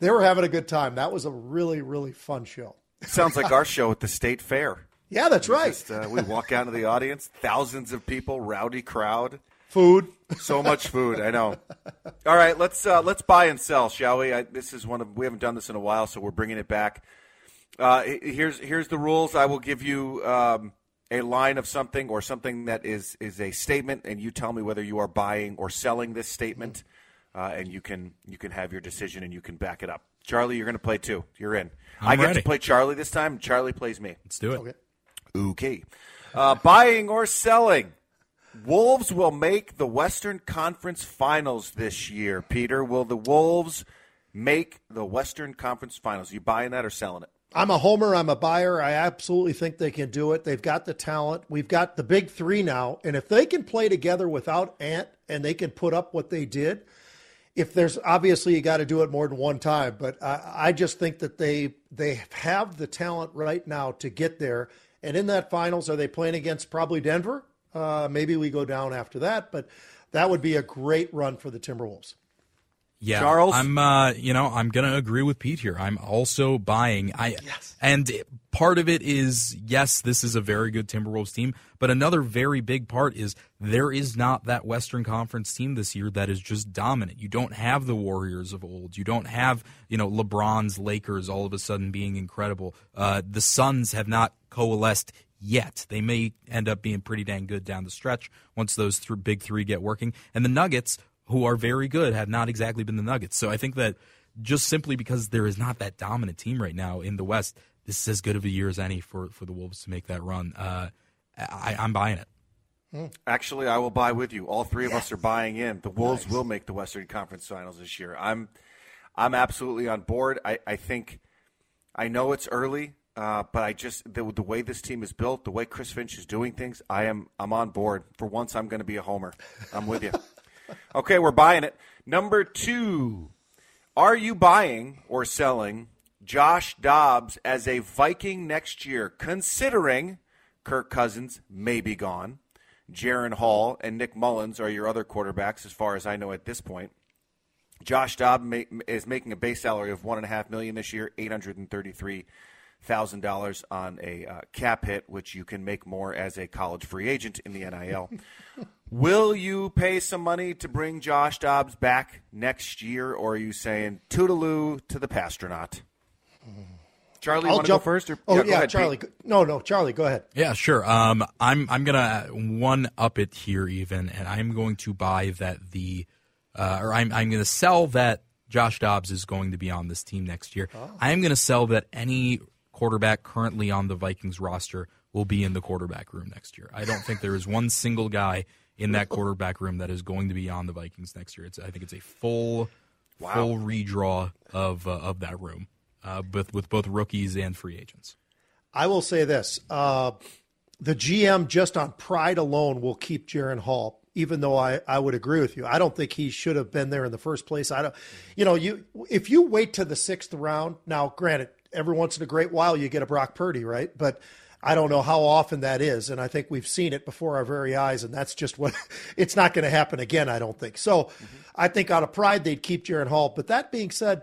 they 0.00 0.10
were 0.10 0.22
having 0.22 0.44
a 0.44 0.48
good 0.48 0.68
time. 0.68 0.96
That 0.96 1.12
was 1.12 1.24
a 1.24 1.30
really 1.30 1.82
really 1.82 2.12
fun 2.12 2.44
show. 2.44 2.76
Sounds 3.02 3.36
like 3.36 3.52
our 3.52 3.64
show 3.64 3.90
at 3.90 4.00
the 4.00 4.08
state 4.08 4.42
fair. 4.42 4.86
Yeah, 5.10 5.28
that's 5.28 5.48
right. 5.48 5.68
Just, 5.68 5.90
uh, 5.90 6.06
we 6.10 6.20
walk 6.22 6.52
out 6.52 6.66
into 6.66 6.78
the 6.78 6.84
audience, 6.84 7.30
thousands 7.40 7.92
of 7.92 8.04
people, 8.04 8.40
rowdy 8.40 8.82
crowd, 8.82 9.40
Food. 9.68 10.08
so 10.38 10.62
much 10.62 10.88
food. 10.88 11.20
I 11.20 11.30
know. 11.30 11.56
All 12.26 12.36
right, 12.36 12.58
let's 12.58 12.86
uh, 12.86 13.02
let's 13.02 13.22
buy 13.22 13.46
and 13.46 13.60
sell, 13.60 13.88
shall 13.88 14.18
we? 14.18 14.32
I, 14.32 14.42
this 14.42 14.72
is 14.72 14.86
one 14.86 15.00
of 15.00 15.16
we 15.16 15.26
haven't 15.26 15.40
done 15.40 15.54
this 15.54 15.70
in 15.70 15.76
a 15.76 15.80
while, 15.80 16.06
so 16.06 16.20
we're 16.20 16.30
bringing 16.30 16.58
it 16.58 16.68
back. 16.68 17.02
Uh, 17.78 18.02
here's 18.02 18.58
here's 18.58 18.88
the 18.88 18.98
rules. 18.98 19.34
I 19.34 19.46
will 19.46 19.58
give 19.60 19.82
you 19.82 20.24
um, 20.24 20.72
a 21.10 21.20
line 21.22 21.58
of 21.58 21.66
something 21.66 22.08
or 22.08 22.20
something 22.20 22.66
that 22.66 22.84
is 22.84 23.16
is 23.20 23.40
a 23.40 23.50
statement, 23.50 24.02
and 24.04 24.20
you 24.20 24.30
tell 24.30 24.52
me 24.52 24.62
whether 24.62 24.82
you 24.82 24.98
are 24.98 25.08
buying 25.08 25.56
or 25.56 25.70
selling 25.70 26.12
this 26.12 26.28
statement, 26.28 26.84
uh, 27.34 27.52
and 27.54 27.68
you 27.68 27.80
can 27.80 28.14
you 28.26 28.38
can 28.38 28.50
have 28.50 28.72
your 28.72 28.80
decision 28.80 29.22
and 29.22 29.32
you 29.32 29.40
can 29.40 29.56
back 29.56 29.82
it 29.82 29.90
up. 29.90 30.02
Charlie, 30.24 30.56
you're 30.56 30.66
going 30.66 30.74
to 30.74 30.80
play 30.80 30.98
too. 30.98 31.24
You're 31.38 31.54
in. 31.54 31.70
I'm 32.00 32.08
I 32.08 32.16
get 32.16 32.26
ready. 32.26 32.40
to 32.40 32.44
play 32.44 32.58
Charlie 32.58 32.94
this 32.94 33.10
time. 33.10 33.38
Charlie 33.38 33.72
plays 33.72 34.00
me. 34.00 34.16
Let's 34.24 34.38
do 34.38 34.52
it. 34.52 34.58
Okay. 34.58 34.72
Okay. 35.36 35.82
Uh, 36.34 36.54
buying 36.56 37.08
or 37.08 37.26
selling. 37.26 37.92
Wolves 38.64 39.12
will 39.12 39.30
make 39.30 39.76
the 39.76 39.86
Western 39.86 40.40
Conference 40.40 41.04
Finals 41.04 41.72
this 41.72 42.10
year. 42.10 42.42
Peter, 42.42 42.82
will 42.82 43.04
the 43.04 43.16
Wolves 43.16 43.84
make 44.34 44.80
the 44.90 45.04
Western 45.04 45.54
Conference 45.54 45.96
Finals? 45.96 46.30
Are 46.30 46.34
you 46.34 46.40
buying 46.40 46.72
that 46.72 46.84
or 46.84 46.90
selling 46.90 47.22
it? 47.22 47.30
I'm 47.54 47.70
a 47.70 47.78
homer. 47.78 48.14
I'm 48.14 48.28
a 48.28 48.36
buyer. 48.36 48.80
I 48.80 48.92
absolutely 48.92 49.54
think 49.54 49.78
they 49.78 49.90
can 49.90 50.10
do 50.10 50.32
it. 50.32 50.44
They've 50.44 50.60
got 50.60 50.84
the 50.84 50.94
talent. 50.94 51.44
We've 51.48 51.68
got 51.68 51.96
the 51.96 52.02
big 52.02 52.30
three 52.30 52.62
now. 52.62 52.98
And 53.04 53.16
if 53.16 53.28
they 53.28 53.46
can 53.46 53.64
play 53.64 53.88
together 53.88 54.28
without 54.28 54.76
Ant 54.80 55.08
and 55.28 55.44
they 55.44 55.54
can 55.54 55.70
put 55.70 55.94
up 55.94 56.12
what 56.12 56.28
they 56.28 56.44
did, 56.44 56.82
if 57.56 57.72
there's 57.74 57.98
obviously 58.04 58.54
you 58.54 58.60
got 58.60 58.76
to 58.76 58.86
do 58.86 59.02
it 59.02 59.10
more 59.10 59.26
than 59.26 59.38
one 59.38 59.58
time, 59.58 59.96
but 59.98 60.22
I, 60.22 60.52
I 60.56 60.72
just 60.72 60.98
think 60.98 61.18
that 61.20 61.38
they 61.38 61.74
they 61.90 62.22
have 62.32 62.76
the 62.76 62.86
talent 62.86 63.30
right 63.34 63.66
now 63.66 63.92
to 63.92 64.10
get 64.10 64.38
there. 64.38 64.68
And 65.02 65.16
in 65.16 65.26
that 65.26 65.50
finals, 65.50 65.88
are 65.88 65.96
they 65.96 66.08
playing 66.08 66.34
against 66.34 66.70
probably 66.70 67.00
Denver? 67.00 67.44
Uh, 67.74 68.08
maybe 68.10 68.36
we 68.36 68.50
go 68.50 68.64
down 68.64 68.92
after 68.92 69.18
that, 69.20 69.50
but 69.50 69.68
that 70.12 70.30
would 70.30 70.42
be 70.42 70.56
a 70.56 70.62
great 70.62 71.12
run 71.12 71.36
for 71.36 71.50
the 71.50 71.58
Timberwolves. 71.58 72.14
Yeah, 73.00 73.20
Charles? 73.20 73.54
I'm. 73.54 73.78
Uh, 73.78 74.12
you 74.12 74.32
know, 74.32 74.46
I'm 74.46 74.70
gonna 74.70 74.96
agree 74.96 75.22
with 75.22 75.38
Pete 75.38 75.60
here. 75.60 75.76
I'm 75.78 75.98
also 75.98 76.58
buying. 76.58 77.12
I 77.14 77.36
and 77.80 78.10
part 78.50 78.78
of 78.78 78.88
it 78.88 79.02
is 79.02 79.56
yes, 79.64 80.00
this 80.00 80.24
is 80.24 80.34
a 80.34 80.40
very 80.40 80.72
good 80.72 80.88
Timberwolves 80.88 81.32
team, 81.32 81.54
but 81.78 81.90
another 81.90 82.22
very 82.22 82.60
big 82.60 82.88
part 82.88 83.14
is 83.14 83.36
there 83.60 83.92
is 83.92 84.16
not 84.16 84.46
that 84.46 84.64
Western 84.64 85.04
Conference 85.04 85.54
team 85.54 85.76
this 85.76 85.94
year 85.94 86.10
that 86.10 86.28
is 86.28 86.40
just 86.40 86.72
dominant. 86.72 87.20
You 87.20 87.28
don't 87.28 87.52
have 87.52 87.86
the 87.86 87.94
Warriors 87.94 88.52
of 88.52 88.64
old. 88.64 88.96
You 88.96 89.04
don't 89.04 89.28
have 89.28 89.62
you 89.88 89.96
know 89.96 90.10
LeBron's 90.10 90.78
Lakers 90.78 91.28
all 91.28 91.46
of 91.46 91.52
a 91.52 91.58
sudden 91.58 91.92
being 91.92 92.16
incredible. 92.16 92.74
Uh, 92.96 93.22
the 93.28 93.40
Suns 93.40 93.92
have 93.92 94.08
not 94.08 94.34
coalesced 94.50 95.12
yet. 95.40 95.86
They 95.88 96.00
may 96.00 96.32
end 96.48 96.68
up 96.68 96.82
being 96.82 97.00
pretty 97.00 97.24
dang 97.24 97.46
good 97.46 97.64
down 97.64 97.84
the 97.84 97.90
stretch 97.90 98.30
once 98.56 98.74
those 98.74 98.98
th- 98.98 99.22
big 99.22 99.42
three 99.42 99.64
get 99.64 99.82
working. 99.82 100.12
And 100.34 100.44
the 100.44 100.48
Nuggets, 100.48 100.98
who 101.28 101.44
are 101.44 101.56
very 101.56 101.88
good, 101.88 102.14
have 102.14 102.28
not 102.28 102.48
exactly 102.48 102.84
been 102.84 102.96
the 102.96 103.02
Nuggets. 103.02 103.36
So 103.36 103.50
I 103.50 103.56
think 103.56 103.74
that 103.76 103.96
just 104.40 104.66
simply 104.66 104.96
because 104.96 105.28
there 105.28 105.46
is 105.46 105.58
not 105.58 105.78
that 105.78 105.96
dominant 105.96 106.38
team 106.38 106.60
right 106.60 106.74
now 106.74 107.00
in 107.00 107.16
the 107.16 107.24
West, 107.24 107.56
this 107.86 108.00
is 108.00 108.08
as 108.08 108.20
good 108.20 108.36
of 108.36 108.44
a 108.44 108.48
year 108.48 108.68
as 108.68 108.78
any 108.78 109.00
for, 109.00 109.28
for 109.28 109.44
the 109.44 109.52
Wolves 109.52 109.82
to 109.84 109.90
make 109.90 110.06
that 110.06 110.22
run. 110.22 110.52
Uh, 110.56 110.90
I, 111.36 111.76
I'm 111.78 111.92
buying 111.92 112.18
it. 112.18 112.28
Actually, 113.26 113.66
I 113.66 113.76
will 113.78 113.90
buy 113.90 114.12
with 114.12 114.32
you. 114.32 114.46
All 114.46 114.64
three 114.64 114.86
of 114.86 114.92
us 114.92 115.12
are 115.12 115.18
buying 115.18 115.56
in. 115.56 115.80
The 115.82 115.90
Wolves 115.90 116.26
will 116.26 116.44
make 116.44 116.64
the 116.64 116.72
Western 116.72 117.06
Conference 117.06 117.46
Finals 117.46 117.78
this 117.78 117.98
year. 117.98 118.16
I'm, 118.18 118.48
I'm 119.14 119.34
absolutely 119.34 119.88
on 119.88 120.00
board. 120.00 120.38
I, 120.44 120.58
I 120.66 120.76
think, 120.76 121.20
I 121.94 122.08
know 122.08 122.32
it's 122.32 122.48
early, 122.50 122.94
uh, 123.14 123.42
but 123.52 123.62
I 123.62 123.74
just 123.74 124.04
the, 124.12 124.24
the 124.32 124.42
way 124.42 124.62
this 124.62 124.80
team 124.80 125.02
is 125.02 125.12
built, 125.12 125.44
the 125.44 125.50
way 125.50 125.66
Chris 125.66 125.90
Finch 125.92 126.16
is 126.16 126.24
doing 126.24 126.52
things, 126.52 126.80
I 126.88 127.04
am 127.04 127.28
I'm 127.38 127.52
on 127.52 127.70
board. 127.70 128.04
For 128.16 128.26
once, 128.26 128.54
I'm 128.54 128.68
going 128.68 128.78
to 128.78 128.84
be 128.84 128.96
a 128.96 129.02
homer. 129.02 129.34
I'm 129.72 129.86
with 129.86 130.04
you. 130.04 130.12
okay, 130.94 131.18
we're 131.18 131.30
buying 131.30 131.64
it. 131.64 131.74
Number 132.06 132.44
two, 132.44 133.30
are 133.96 134.16
you 134.16 134.34
buying 134.34 135.02
or 135.08 135.24
selling 135.24 135.88
Josh 136.24 136.76
Dobbs 136.80 137.38
as 137.44 137.66
a 137.66 137.80
Viking 137.80 138.46
next 138.46 138.86
year, 138.86 139.08
considering 139.08 140.18
Kirk 140.64 140.90
Cousins 140.90 141.40
may 141.48 141.80
be 141.80 141.96
gone? 141.96 142.38
Jaren 142.90 143.34
Hall 143.34 143.76
and 143.80 143.98
Nick 143.98 144.14
Mullens 144.14 144.60
are 144.60 144.70
your 144.70 144.88
other 144.88 145.04
quarterbacks, 145.04 145.66
as 145.66 145.72
far 145.72 145.96
as 145.96 146.06
I 146.06 146.16
know 146.16 146.32
at 146.32 146.44
this 146.46 146.60
point. 146.60 146.90
Josh 147.84 148.16
Dobbs 148.16 148.44
is 148.86 149.06
making 149.06 149.32
a 149.32 149.36
base 149.36 149.62
salary 149.62 149.90
of 149.90 150.04
one 150.04 150.18
and 150.18 150.24
a 150.24 150.28
half 150.28 150.50
million 150.50 150.74
this 150.74 150.92
year, 150.92 151.12
eight 151.18 151.30
hundred 151.30 151.58
and 151.58 151.70
thirty-three 151.70 152.24
thousand 152.82 153.20
dollars 153.20 153.64
on 153.70 153.98
a 154.02 154.26
uh, 154.26 154.40
cap 154.52 154.84
hit, 154.84 155.04
which 155.08 155.34
you 155.34 155.44
can 155.44 155.64
make 155.64 155.86
more 155.86 156.14
as 156.14 156.38
a 156.38 156.46
college 156.46 156.84
free 156.84 157.08
agent 157.08 157.40
in 157.44 157.52
the 157.52 157.60
NIL. 157.60 158.10
Will 158.90 159.34
you 159.34 159.70
pay 159.70 160.00
some 160.00 160.22
money 160.22 160.54
to 160.54 160.68
bring 160.68 161.00
Josh 161.00 161.38
Dobbs 161.38 161.74
back 161.74 162.22
next 162.32 162.80
year, 162.80 163.12
or 163.12 163.32
are 163.32 163.36
you 163.36 163.52
saying 163.52 164.00
toodaloo 164.08 164.80
to 164.88 164.98
the 164.98 165.08
Passtronaut? 165.08 165.82
Charlie, 167.20 167.48
I'll 167.48 167.56
want 167.56 167.66
to 167.66 167.72
go 167.72 167.74
jump 167.74 167.84
first? 167.84 168.10
Or, 168.10 168.18
Oh 168.28 168.36
yeah, 168.36 168.42
go 168.44 168.52
ahead, 168.52 168.70
Charlie. 168.70 168.96
Pete. 168.96 169.10
No, 169.24 169.44
no, 169.44 169.60
Charlie, 169.60 169.92
go 169.92 170.04
ahead. 170.04 170.24
Yeah, 170.34 170.52
sure. 170.52 170.88
Um, 170.88 171.24
I'm 171.40 171.68
I'm 171.68 171.84
gonna 171.84 172.28
one 172.30 172.88
up 172.96 173.18
it 173.18 173.34
here 173.34 173.68
even, 173.68 174.08
and 174.08 174.26
I'm 174.28 174.54
going 174.54 174.76
to 174.76 174.94
buy 174.94 175.30
that 175.38 175.72
the, 175.72 176.06
uh, 176.54 176.78
or 176.80 176.94
I'm 176.94 177.12
I'm 177.12 177.28
gonna 177.30 177.44
sell 177.44 177.88
that 177.88 178.22
Josh 178.48 178.78
Dobbs 178.78 179.10
is 179.10 179.24
going 179.24 179.50
to 179.50 179.58
be 179.58 179.70
on 179.70 179.88
this 179.88 180.02
team 180.02 180.24
next 180.24 180.56
year. 180.56 180.68
I 181.00 181.10
am 181.10 181.20
going 181.20 181.30
to 181.30 181.36
sell 181.36 181.66
that 181.68 181.86
any 181.92 182.40
quarterback 182.78 183.24
currently 183.24 183.72
on 183.72 183.88
the 183.88 183.96
Vikings 183.96 184.38
roster 184.38 184.86
will 185.12 185.24
be 185.24 185.42
in 185.42 185.52
the 185.52 185.60
quarterback 185.60 186.14
room 186.14 186.30
next 186.32 186.56
year. 186.56 186.70
I 186.72 186.84
don't 186.84 187.00
think 187.00 187.20
there 187.20 187.34
is 187.34 187.44
one 187.44 187.70
single 187.70 188.08
guy 188.08 188.44
in 188.76 188.92
that 188.92 189.08
quarterback 189.08 189.60
room 189.60 189.78
that 189.78 189.90
is 189.90 190.02
going 190.02 190.28
to 190.28 190.34
be 190.34 190.48
on 190.48 190.66
the 190.66 190.72
Vikings 190.72 191.16
next 191.16 191.36
year. 191.36 191.44
It's, 191.44 191.58
I 191.58 191.72
think 191.72 191.82
it's 191.82 191.92
a 191.92 191.98
full 191.98 192.70
full 193.18 193.58
redraw 193.58 194.32
of 194.52 194.86
uh, 194.86 194.92
of 194.92 195.18
that 195.18 195.40
room 195.40 195.66
uh, 196.04 196.22
with 196.32 196.54
with 196.54 196.68
both 196.68 196.86
rookies 196.86 197.36
and 197.36 197.56
free 197.56 197.76
agents. 197.76 198.14
I 198.72 198.86
will 198.86 199.02
say 199.02 199.24
this: 199.24 199.58
uh, 199.68 200.12
the 200.80 200.94
GM 200.94 201.48
just 201.48 201.76
on 201.76 201.94
pride 201.98 202.38
alone 202.38 202.80
will 202.80 202.94
keep 202.94 203.28
Jaren 203.28 203.58
Hall. 203.58 203.98
Even 204.14 204.40
though 204.40 204.56
I, 204.56 204.80
I 204.88 204.98
would 204.98 205.14
agree 205.14 205.40
with 205.40 205.56
you, 205.56 205.64
I 205.64 205.78
don't 205.78 205.94
think 205.94 206.12
he 206.12 206.30
should 206.30 206.56
have 206.56 206.72
been 206.72 206.90
there 206.90 207.04
in 207.04 207.12
the 207.12 207.18
first 207.18 207.46
place. 207.46 207.70
I 207.70 207.82
don't, 207.82 207.94
you 208.36 208.44
know, 208.44 208.54
you 208.54 208.84
if 209.10 209.30
you 209.30 209.42
wait 209.42 209.72
to 209.74 209.84
the 209.84 209.96
sixth 209.96 210.32
round. 210.32 210.76
Now, 210.86 211.12
granted, 211.16 211.50
every 211.72 211.94
once 211.94 212.16
in 212.16 212.22
a 212.22 212.26
great 212.26 212.52
while 212.52 212.76
you 212.76 212.88
get 212.88 213.02
a 213.02 213.06
Brock 213.06 213.34
Purdy, 213.34 213.64
right? 213.64 213.96
But 213.96 214.20
I 214.62 214.74
don't 214.74 214.90
know 214.90 215.02
how 215.02 215.22
often 215.22 215.60
that 215.60 215.80
is, 215.80 216.10
and 216.10 216.20
I 216.20 216.26
think 216.26 216.48
we've 216.50 216.66
seen 216.66 216.92
it 216.92 217.04
before 217.04 217.36
our 217.36 217.44
very 217.44 217.76
eyes, 217.76 218.02
and 218.02 218.12
that's 218.12 218.34
just 218.34 218.58
what 218.58 218.74
it's 219.16 219.36
not 219.36 219.54
going 219.54 219.64
to 219.64 219.70
happen 219.70 220.00
again. 220.00 220.28
I 220.28 220.38
don't 220.38 220.58
think 220.58 220.78
so. 220.78 221.04
Mm-hmm. 221.04 221.26
I 221.54 221.68
think 221.68 221.90
out 221.90 222.02
of 222.02 222.12
pride 222.12 222.44
they'd 222.44 222.62
keep 222.62 222.84
Jaren 222.84 223.08
Hall. 223.08 223.32
But 223.34 223.46
that 223.48 223.70
being 223.70 223.90
said, 223.90 224.22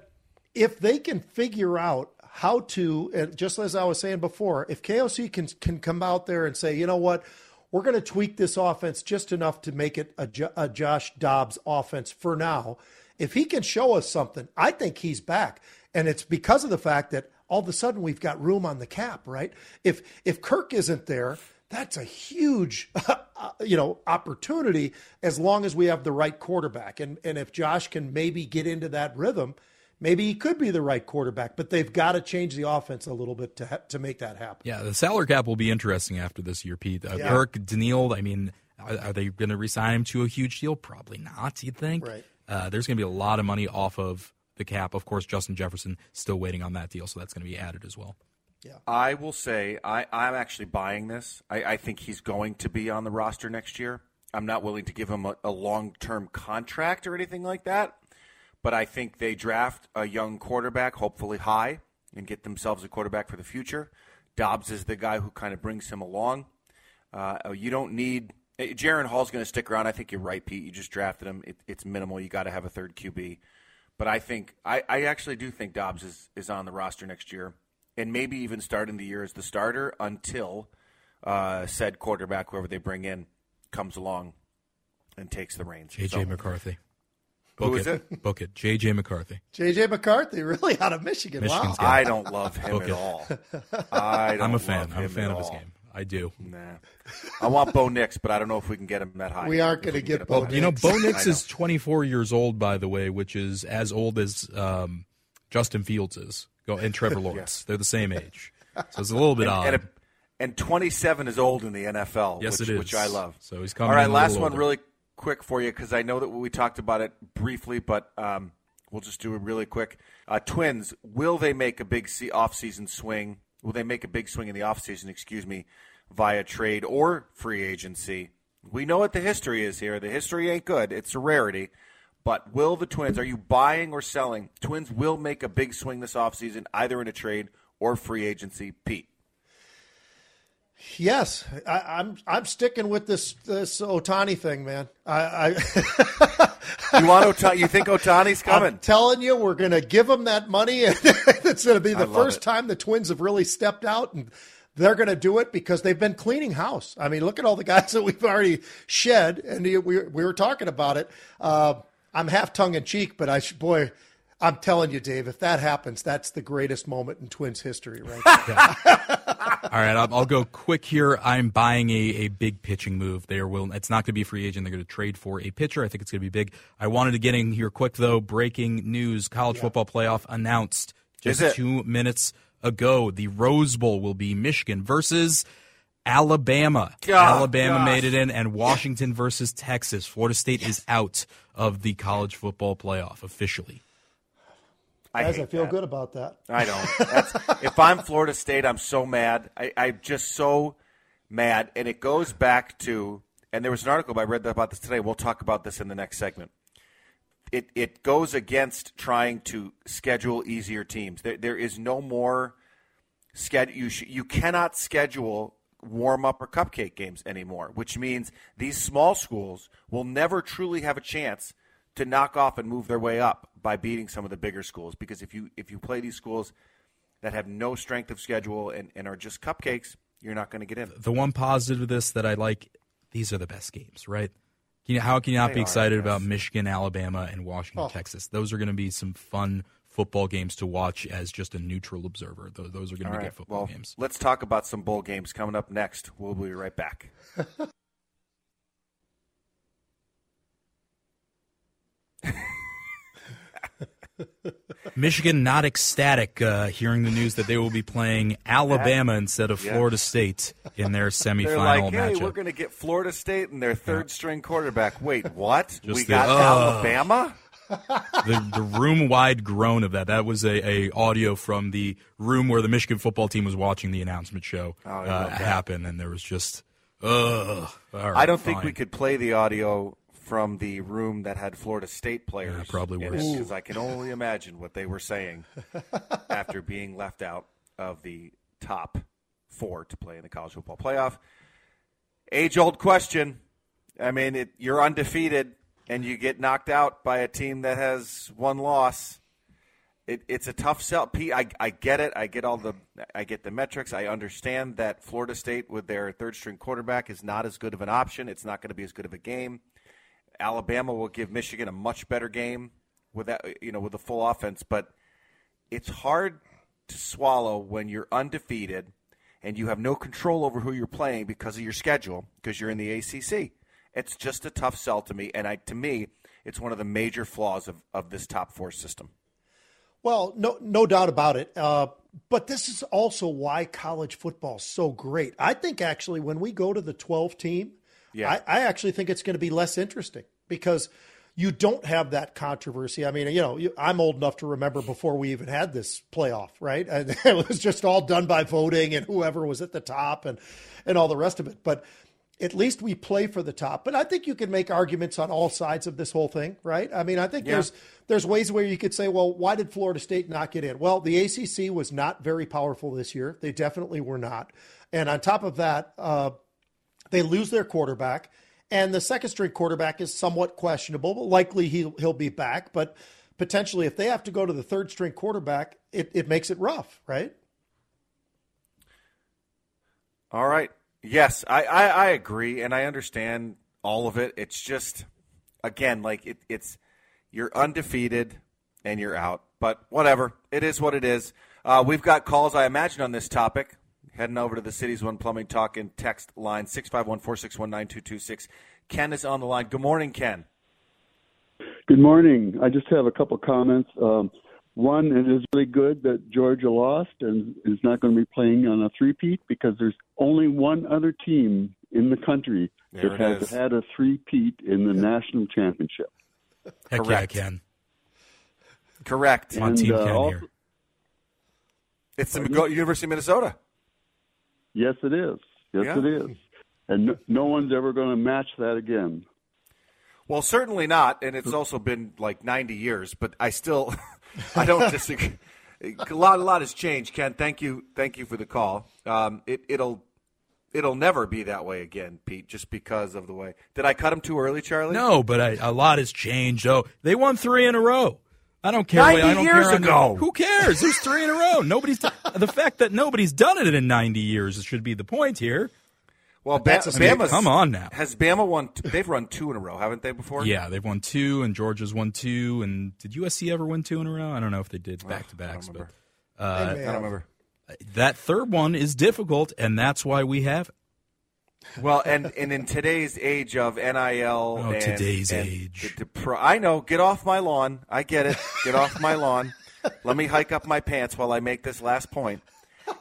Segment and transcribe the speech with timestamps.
[0.53, 4.81] if they can figure out how to, and just as I was saying before, if
[4.81, 7.23] KOC can can come out there and say, you know what,
[7.71, 11.57] we're going to tweak this offense just enough to make it a, a Josh Dobbs
[11.65, 12.77] offense for now.
[13.17, 15.61] If he can show us something, I think he's back,
[15.93, 18.79] and it's because of the fact that all of a sudden we've got room on
[18.79, 19.53] the cap, right?
[19.83, 21.37] If if Kirk isn't there,
[21.69, 22.91] that's a huge,
[23.63, 27.87] you know, opportunity as long as we have the right quarterback, and and if Josh
[27.89, 29.55] can maybe get into that rhythm
[29.99, 33.13] maybe he could be the right quarterback, but they've got to change the offense a
[33.13, 34.61] little bit to ha- to make that happen.
[34.65, 37.05] Yeah, the salary cap will be interesting after this year, Pete.
[37.05, 37.29] Uh, Yeah.
[37.29, 40.75] Kirk, Danielle, I mean, are, are they going to resign him to a huge deal?
[40.75, 42.05] Probably not, you'd think.
[42.05, 42.25] Right.
[42.47, 44.93] Uh, there's going to be a lot of money off of the cap.
[44.93, 47.83] Of course, Justin Jefferson still waiting on that deal, so that's going to be added
[47.85, 48.15] as well.
[48.63, 48.77] Yeah.
[48.87, 51.43] I will say I, I'm actually buying this.
[51.49, 54.01] I, I think he's going to be on the roster next year.
[54.33, 57.95] I'm not willing to give him a, a long term contract or anything like that,
[58.63, 61.79] but I think they draft a young quarterback, hopefully high,
[62.15, 63.91] and get themselves a quarterback for the future.
[64.35, 66.47] Dobbs is the guy who kind of brings him along.
[67.13, 68.33] Uh, you don't need.
[68.59, 69.87] eh, Jaren Hall's going to stick around.
[69.87, 70.63] I think you're right, Pete.
[70.63, 71.43] You just drafted him.
[71.47, 72.19] It, it's minimal.
[72.19, 73.37] You got to have a third QB.
[73.97, 77.31] But I think I, I actually do think Dobbs is, is on the roster next
[77.31, 77.53] year,
[77.97, 80.67] and maybe even starting the year as the starter until
[81.23, 83.25] uh, said quarterback, whoever they bring in,
[83.71, 84.33] comes along
[85.17, 85.93] and takes the reins.
[85.93, 86.77] JJ So- McCarthy.
[87.57, 88.21] Book is it?
[88.21, 88.53] Book it.
[88.53, 89.39] JJ McCarthy.
[89.53, 91.41] JJ McCarthy, really out of Michigan.
[91.41, 91.85] Michigan's wow.
[91.85, 91.99] guy.
[91.99, 92.93] I don't love him Book at it.
[92.93, 93.25] all.
[93.93, 94.89] I don't I'm a fan.
[94.89, 95.71] love I'm a fan at of his game.
[95.97, 96.33] I do.
[96.39, 96.57] Nah.
[97.41, 99.47] I want Bo Nix, but I don't know if we can get him that high.
[99.47, 100.55] We aren't gonna we can get Bo that high.
[100.55, 104.19] You know, Bo Nix is 24 years old, by the way, which is as old
[104.19, 105.05] as um,
[105.49, 107.63] Justin Fields is, and Trevor Lawrence.
[107.63, 109.67] They're the same age, so it's a little bit and, odd.
[109.73, 109.89] and, a-
[110.41, 112.79] and 27 is old in the NFL, Yes, which, it is.
[112.79, 113.37] which I love.
[113.39, 114.57] So he's coming All right, in a last one, older.
[114.57, 114.79] really
[115.15, 118.51] quick for you, because I know that we talked about it briefly, but um,
[118.91, 119.97] we'll just do it really quick.
[120.27, 123.37] Uh, twins, will they make a big se- off-season swing?
[123.65, 125.65] Will they make a big swing in the off-season, excuse me,
[126.15, 128.29] via trade or free agency?
[128.63, 129.99] We know what the history is here.
[129.99, 130.91] The history ain't good.
[130.91, 131.69] It's a rarity.
[132.23, 134.49] But will the Twins, are you buying or selling?
[134.61, 137.47] Twins will make a big swing this offseason, either in a trade
[137.79, 138.71] or free agency.
[138.71, 139.09] Pete.
[140.97, 142.17] Yes, I, I'm.
[142.27, 144.89] I'm sticking with this this Ohtani thing, man.
[145.05, 146.51] I, I
[146.93, 147.57] You want Ohtani?
[147.57, 148.73] You think Ohtani's coming?
[148.73, 151.93] I'm telling you, we're going to give them that money, and it's going to be
[151.93, 152.41] the first it.
[152.41, 154.29] time the Twins have really stepped out, and
[154.75, 156.95] they're going to do it because they've been cleaning house.
[156.99, 160.33] I mean, look at all the guys that we've already shed, and we we were
[160.33, 161.09] talking about it.
[161.39, 161.75] Uh,
[162.13, 163.91] I'm half tongue in cheek, but I boy.
[164.41, 168.21] I'm telling you, Dave, if that happens, that's the greatest moment in Twins history, right?
[169.71, 171.17] All right, I'll, I'll go quick here.
[171.23, 173.27] I'm buying a, a big pitching move.
[173.27, 173.71] They are will.
[173.71, 174.65] It's not going to be a free agent.
[174.65, 175.83] They're going to trade for a pitcher.
[175.83, 176.53] I think it's going to be big.
[176.79, 178.19] I wanted to get in here quick though.
[178.19, 183.11] Breaking news: College football playoff announced just two minutes ago.
[183.11, 185.45] The Rose Bowl will be Michigan versus
[186.05, 186.95] Alabama.
[187.01, 187.85] God, Alabama gosh.
[187.85, 190.05] made it in, and Washington versus Texas.
[190.05, 193.81] Florida State is out of the college football playoff officially.
[195.15, 195.71] I Guys, I feel that.
[195.71, 196.37] good about that.
[196.49, 197.63] I don't.
[197.63, 199.49] If I'm Florida State, I'm so mad.
[199.57, 200.75] I, I'm just so
[201.29, 201.71] mad.
[201.75, 203.21] And it goes back to,
[203.53, 204.99] and there was an article I read about this today.
[204.99, 206.51] We'll talk about this in the next segment.
[207.51, 211.21] It, it goes against trying to schedule easier teams.
[211.21, 212.55] There, there is no more
[213.33, 213.75] schedule.
[213.75, 219.13] You, sh- you cannot schedule warm up or cupcake games anymore, which means these small
[219.15, 221.53] schools will never truly have a chance
[221.95, 224.95] to knock off and move their way up by beating some of the bigger schools.
[224.95, 226.53] Because if you if you play these schools
[227.21, 230.65] that have no strength of schedule and, and are just cupcakes, you're not going to
[230.65, 230.91] get in.
[230.97, 232.69] the one positive of this that I like,
[233.11, 234.31] these are the best games, right?
[234.85, 236.21] You how can you not They be excited the about.
[236.21, 237.89] Michigan, Alabama, and Washington, Oh.
[237.89, 238.27] Texas?
[238.27, 242.05] Those are going to be some fun football games to watch as just a neutral
[242.05, 242.51] observer.
[242.53, 243.23] Those, those are going to be right.
[243.27, 243.95] good football Well, games.
[243.97, 246.11] let's talk about some bowl games coming up next.
[246.19, 247.11] We'll be right back.
[254.95, 259.63] Michigan not ecstatic uh, hearing the news that they will be playing Alabama instead of
[259.63, 259.73] Yeah.
[259.73, 262.21] Florida State in their semifinal They're like, hey, matchup.
[262.21, 265.01] we're going to get Florida State and their third string quarterback.
[265.01, 265.79] Wait, what?
[265.85, 267.35] we the, got uh, Alabama?
[267.69, 270.07] the, the room wide groan of that.
[270.07, 273.91] That was a, a audio from the room where the Michigan football team was watching
[273.91, 276.63] the announcement show Oh, uh, happen, and there was just,
[277.01, 277.67] ugh.
[277.93, 281.55] All right, I don't think we could play the audio from the room that had
[281.55, 282.57] Florida State players.
[282.57, 283.31] Yeah, probably worse.
[283.31, 285.45] Because I can only imagine what they were saying
[286.29, 287.45] after being left out
[287.77, 288.97] of the top
[289.49, 291.19] four to play in the college football playoff.
[292.31, 293.39] Age old question.
[293.99, 295.53] I mean, it, you're undefeated
[295.87, 299.19] and you get knocked out by a team that has one loss.
[300.07, 301.05] It, it's a tough sell.
[301.05, 302.13] Pete, I, I get it.
[302.15, 302.73] I get all the
[303.13, 303.93] I get the metrics.
[303.93, 307.81] I understand that Florida State with their third string quarterback is not as good of
[307.81, 308.27] an option.
[308.27, 309.61] It's not going to be as good of a game.
[310.39, 312.71] Alabama will give Michigan a much better game
[313.13, 314.89] with that you know with the full offense, but
[315.71, 316.39] it's hard
[316.87, 318.91] to swallow when you're undefeated
[319.41, 322.69] and you have no control over who you're playing because of your schedule because you're
[322.69, 323.51] in the ACC.
[323.93, 326.07] It's just a tough sell to me, and I to me,
[326.43, 329.09] it's one of the major flaws of, of this top four system.
[330.03, 331.51] Well, no, no doubt about it.
[331.57, 331.87] Uh,
[332.29, 335.33] but this is also why college football is so great.
[335.39, 337.71] I think actually, when we go to the 12 team,
[338.15, 338.39] Yeah.
[338.47, 340.89] I, I actually think it's going to be less interesting because
[341.35, 343.05] you don't have that controversy.
[343.05, 346.01] I mean, you know, you, I'm old enough to remember before we even had this
[346.13, 346.87] playoff, right?
[346.89, 350.39] And it was just all done by voting and whoever was at the top and
[350.85, 351.57] and all the rest of it.
[351.63, 351.83] But
[352.39, 353.83] at least we play for the top.
[353.85, 356.89] But I think you can make arguments on all sides of this whole thing, right?
[356.93, 357.53] I mean, I think Yeah.
[357.55, 357.71] there's
[358.07, 360.79] there's ways where you could say, well, why did Florida State not get in?
[360.79, 363.37] Well, the ACC was not very powerful this year.
[363.41, 364.53] They definitely were not.
[364.93, 366.31] And on top of that, uh,
[367.15, 368.29] they lose their quarterback,
[368.69, 371.15] and the second string quarterback is somewhat questionable.
[371.15, 372.97] But likely he'll he'll be back, but
[373.37, 376.59] potentially if they have to go to the third string quarterback, it, it makes it
[376.59, 377.33] rough, right?
[380.31, 380.71] All right.
[381.01, 384.33] Yes, I, I, I agree, and I understand all of it.
[384.37, 385.05] It's just,
[385.63, 386.77] again, like it, it's
[387.31, 388.37] you're undefeated
[388.83, 389.43] and you're out.
[389.59, 391.31] But whatever, it is what it is.
[391.63, 393.77] Uh, we've got calls, I imagine, on this topic.
[394.15, 398.47] Heading over to the Cities One Plumbing Talk and text line 651 461 9226.
[398.87, 399.65] Ken is on the line.
[399.69, 400.45] Good morning, Ken.
[401.87, 402.57] Good morning.
[402.63, 403.89] I just have a couple comments.
[404.01, 404.31] Um,
[404.75, 408.67] one, it is really good that Georgia lost and is not going to be playing
[408.67, 413.43] on a three-peat because there's only one other team in the country There that has
[413.43, 413.49] is.
[413.49, 416.07] had a three-peat in the national championship.
[416.89, 417.35] Heck Correct.
[417.35, 417.61] yeah, Ken.
[419.03, 419.57] Correct.
[419.57, 420.41] On And, Team uh, Ken also- here.
[422.17, 423.55] It's the Go- University of Minnesota.
[424.75, 425.39] Yes, it is.
[425.73, 425.97] Yes, Yeah.
[425.97, 426.37] it is.
[426.87, 429.25] And no, no one's ever going to match that again.
[430.27, 433.95] Well, certainly not, and it's also been like 90 years, but I still,
[434.55, 435.37] I don't disagree.
[435.81, 437.33] A lot, a lot has changed, Ken.
[437.33, 438.87] Thank you, thank you for the call.
[439.05, 440.03] Um, it, it'll,
[440.73, 443.53] it'll never be that way again, Pete, just because of the way.
[443.75, 444.93] Did I cut him too early, Charlie?
[444.93, 446.65] No, but I, a lot has changed.
[446.67, 448.19] Oh, they won three in a row.
[448.65, 449.01] I don't care.
[449.03, 450.15] 90 I don't years care on the- ago.
[450.19, 450.81] who cares?
[450.83, 451.61] It was three in a row.
[451.61, 455.69] Nobody's the fact that nobody's done it in 90 years should be the point here.
[456.43, 457.89] Well, ba- That's a- I mean, come on now.
[457.91, 458.69] Has Bama won?
[458.83, 460.11] They've run two in a row, haven't they?
[460.11, 460.45] Before?
[460.45, 462.61] Yeah, they've won two, and Georgia's won two.
[462.61, 464.31] And did USC ever win two in a row?
[464.31, 465.87] I don't know if they did back to backs, but
[466.39, 467.25] uh, I don't remember.
[467.95, 470.75] that third one is difficult, and that's why we have it.
[471.81, 475.93] Well, and, and in today's age of NIL, Oh, and, today's and age.
[475.97, 476.81] the- the pro- I know.
[476.81, 477.79] Get off my lawn.
[477.89, 478.37] I get it.
[478.63, 479.53] Get off my lawn.
[480.03, 482.41] Let me hike up my pants while I make this last point.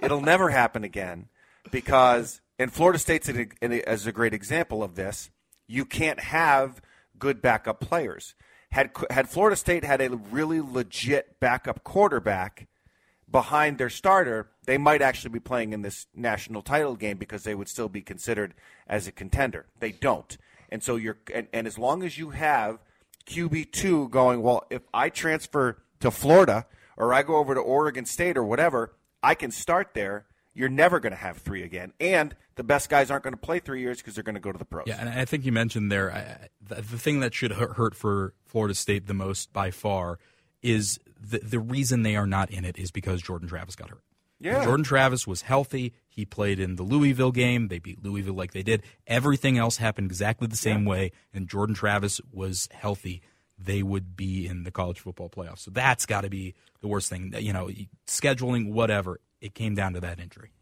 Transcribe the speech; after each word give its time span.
It'll 0.00 0.20
never 0.20 0.50
happen 0.50 0.84
again 0.84 1.28
because, 1.70 2.40
and 2.58 2.72
Florida 2.72 2.98
State's 2.98 3.28
an, 3.28 3.52
an, 3.62 3.72
as 3.86 4.06
a 4.06 4.12
great 4.12 4.34
example 4.34 4.82
of 4.82 4.94
this. 4.94 5.30
You 5.66 5.84
can't 5.84 6.20
have 6.20 6.82
good 7.18 7.40
backup 7.40 7.80
players. 7.80 8.34
Had 8.70 8.90
had 9.08 9.28
Florida 9.28 9.56
State 9.56 9.84
had 9.84 10.00
a 10.00 10.10
really 10.10 10.60
legit 10.60 11.38
backup 11.40 11.84
quarterback 11.84 12.66
behind 13.30 13.78
their 13.78 13.88
starter, 13.90 14.50
they 14.66 14.78
might 14.78 15.02
actually 15.02 15.30
be 15.30 15.40
playing 15.40 15.72
in 15.72 15.82
this 15.82 16.06
national 16.14 16.62
title 16.62 16.96
game 16.96 17.16
because 17.16 17.44
they 17.44 17.54
would 17.54 17.68
still 17.68 17.88
be 17.88 18.00
considered 18.02 18.54
as 18.86 19.06
a 19.06 19.12
contender. 19.12 19.66
They 19.78 19.92
don't. 19.92 20.36
And 20.70 20.82
so 20.82 20.96
you're 20.96 21.18
and, 21.32 21.46
and 21.52 21.66
as 21.66 21.78
long 21.78 22.02
as 22.02 22.18
you 22.18 22.30
have 22.30 22.78
QB 23.26 23.72
two 23.72 24.08
going, 24.08 24.42
well, 24.42 24.64
if 24.70 24.82
I 24.92 25.08
transfer 25.08 25.82
to 26.00 26.10
Florida 26.10 26.66
or 26.96 27.12
I 27.14 27.22
go 27.22 27.36
over 27.36 27.54
to 27.54 27.60
Oregon 27.60 28.04
State 28.06 28.36
or 28.36 28.44
whatever, 28.44 28.94
I 29.22 29.34
can 29.34 29.50
start 29.50 29.94
there. 29.94 30.26
You're 30.56 30.68
never 30.68 31.00
going 31.00 31.10
to 31.12 31.18
have 31.18 31.38
three 31.38 31.64
again, 31.64 31.92
and 31.98 32.36
the 32.54 32.62
best 32.62 32.88
guys 32.88 33.10
aren't 33.10 33.24
going 33.24 33.34
to 33.34 33.40
play 33.40 33.58
three 33.58 33.80
years 33.80 33.98
because 33.98 34.14
they're 34.14 34.22
going 34.22 34.36
to 34.36 34.40
go 34.40 34.52
to 34.52 34.58
the 34.58 34.64
pros. 34.64 34.84
Yeah, 34.86 34.98
and 35.00 35.08
I 35.08 35.24
think 35.24 35.44
you 35.44 35.50
mentioned 35.50 35.90
there 35.90 36.12
I- 36.12 36.48
the, 36.64 36.76
the 36.76 36.98
thing 36.98 37.18
that 37.20 37.34
should 37.34 37.50
hurt 37.50 37.96
for 37.96 38.34
Florida 38.46 38.74
State 38.74 39.08
the 39.08 39.14
most 39.14 39.52
by 39.52 39.72
far 39.72 40.20
is 40.62 41.00
the 41.20 41.38
the 41.38 41.58
reason 41.58 42.02
they 42.04 42.14
are 42.14 42.26
not 42.26 42.50
in 42.50 42.64
it 42.64 42.78
is 42.78 42.92
because 42.92 43.20
Jordan 43.20 43.48
Travis 43.48 43.74
got 43.74 43.90
hurt. 43.90 44.02
Yeah. 44.40 44.64
Jordan 44.64 44.84
Travis 44.84 45.26
was 45.26 45.42
healthy. 45.42 45.94
He 46.08 46.24
played 46.24 46.60
in 46.60 46.76
the 46.76 46.82
Louisville 46.82 47.32
game. 47.32 47.68
They 47.68 47.78
beat 47.78 48.02
Louisville 48.04 48.34
like 48.34 48.52
they 48.52 48.62
did. 48.62 48.82
Everything 49.06 49.58
else 49.58 49.78
happened 49.78 50.10
exactly 50.10 50.46
the 50.46 50.56
same 50.56 50.84
way, 50.84 51.12
and 51.32 51.48
Jordan 51.48 51.74
Travis 51.74 52.20
was 52.32 52.68
healthy. 52.72 53.22
They 53.58 53.82
would 53.82 54.16
be 54.16 54.46
in 54.46 54.64
the 54.64 54.70
college 54.70 55.00
football 55.00 55.30
playoffs. 55.30 55.60
So 55.60 55.70
that's 55.70 56.06
got 56.06 56.22
to 56.22 56.30
be 56.30 56.54
the 56.80 56.88
worst 56.88 57.08
thing. 57.08 57.32
You 57.38 57.52
know, 57.52 57.70
scheduling, 58.06 58.72
whatever. 58.72 59.20
It 59.40 59.54
came 59.54 59.74
down 59.74 59.94
to 59.94 60.00
that 60.00 60.18
injury. 60.18 60.52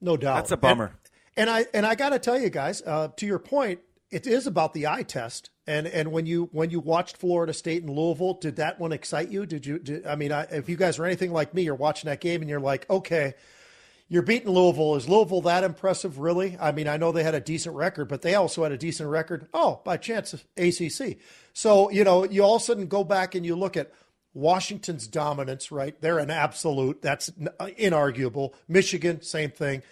No 0.00 0.16
doubt. 0.16 0.36
That's 0.36 0.52
a 0.52 0.56
bummer. 0.56 0.92
And, 1.36 1.48
and 1.48 1.50
I 1.50 1.66
and 1.74 1.86
I 1.86 1.94
got 1.94 2.10
to 2.10 2.18
tell 2.18 2.38
you 2.38 2.50
guys, 2.50 2.82
uh, 2.86 3.08
to 3.16 3.26
your 3.26 3.38
point, 3.38 3.80
it 4.10 4.26
is 4.26 4.46
about 4.46 4.72
the 4.72 4.86
eye 4.86 5.02
test. 5.02 5.50
And 5.66 5.86
and 5.86 6.12
when 6.12 6.26
you 6.26 6.48
when 6.52 6.70
you 6.70 6.80
watched 6.80 7.16
Florida 7.18 7.52
State 7.52 7.82
and 7.82 7.94
Louisville, 7.94 8.34
did 8.34 8.56
that 8.56 8.80
one 8.80 8.92
excite 8.92 9.30
you? 9.30 9.44
Did 9.44 9.66
you? 9.66 9.78
Did, 9.78 10.06
I 10.06 10.16
mean, 10.16 10.32
I, 10.32 10.44
if 10.44 10.68
you 10.68 10.76
guys 10.76 10.98
are 10.98 11.04
anything 11.04 11.32
like 11.32 11.52
me, 11.52 11.62
you're 11.62 11.74
watching 11.74 12.08
that 12.08 12.20
game 12.20 12.40
and 12.40 12.48
you're 12.48 12.58
like, 12.58 12.88
okay, 12.88 13.34
you're 14.08 14.22
beating 14.22 14.48
Louisville. 14.48 14.96
Is 14.96 15.08
Louisville 15.08 15.42
that 15.42 15.64
impressive, 15.64 16.18
really? 16.18 16.56
I 16.58 16.72
mean, 16.72 16.88
I 16.88 16.96
know 16.96 17.12
they 17.12 17.22
had 17.22 17.34
a 17.34 17.40
decent 17.40 17.76
record, 17.76 18.08
but 18.08 18.22
they 18.22 18.34
also 18.34 18.62
had 18.62 18.72
a 18.72 18.78
decent 18.78 19.10
record. 19.10 19.46
Oh, 19.52 19.82
by 19.84 19.98
chance, 19.98 20.34
ACC. 20.56 21.18
So 21.52 21.90
you 21.90 22.04
know, 22.04 22.24
you 22.24 22.42
all 22.42 22.56
of 22.56 22.62
a 22.62 22.64
sudden 22.64 22.86
go 22.86 23.04
back 23.04 23.34
and 23.34 23.44
you 23.44 23.54
look 23.54 23.76
at 23.76 23.92
Washington's 24.32 25.06
dominance. 25.06 25.70
Right, 25.70 26.00
they're 26.00 26.18
an 26.18 26.30
absolute. 26.30 27.02
That's 27.02 27.28
uh, 27.60 27.66
inarguable. 27.78 28.54
Michigan, 28.66 29.20
same 29.20 29.50
thing. 29.50 29.82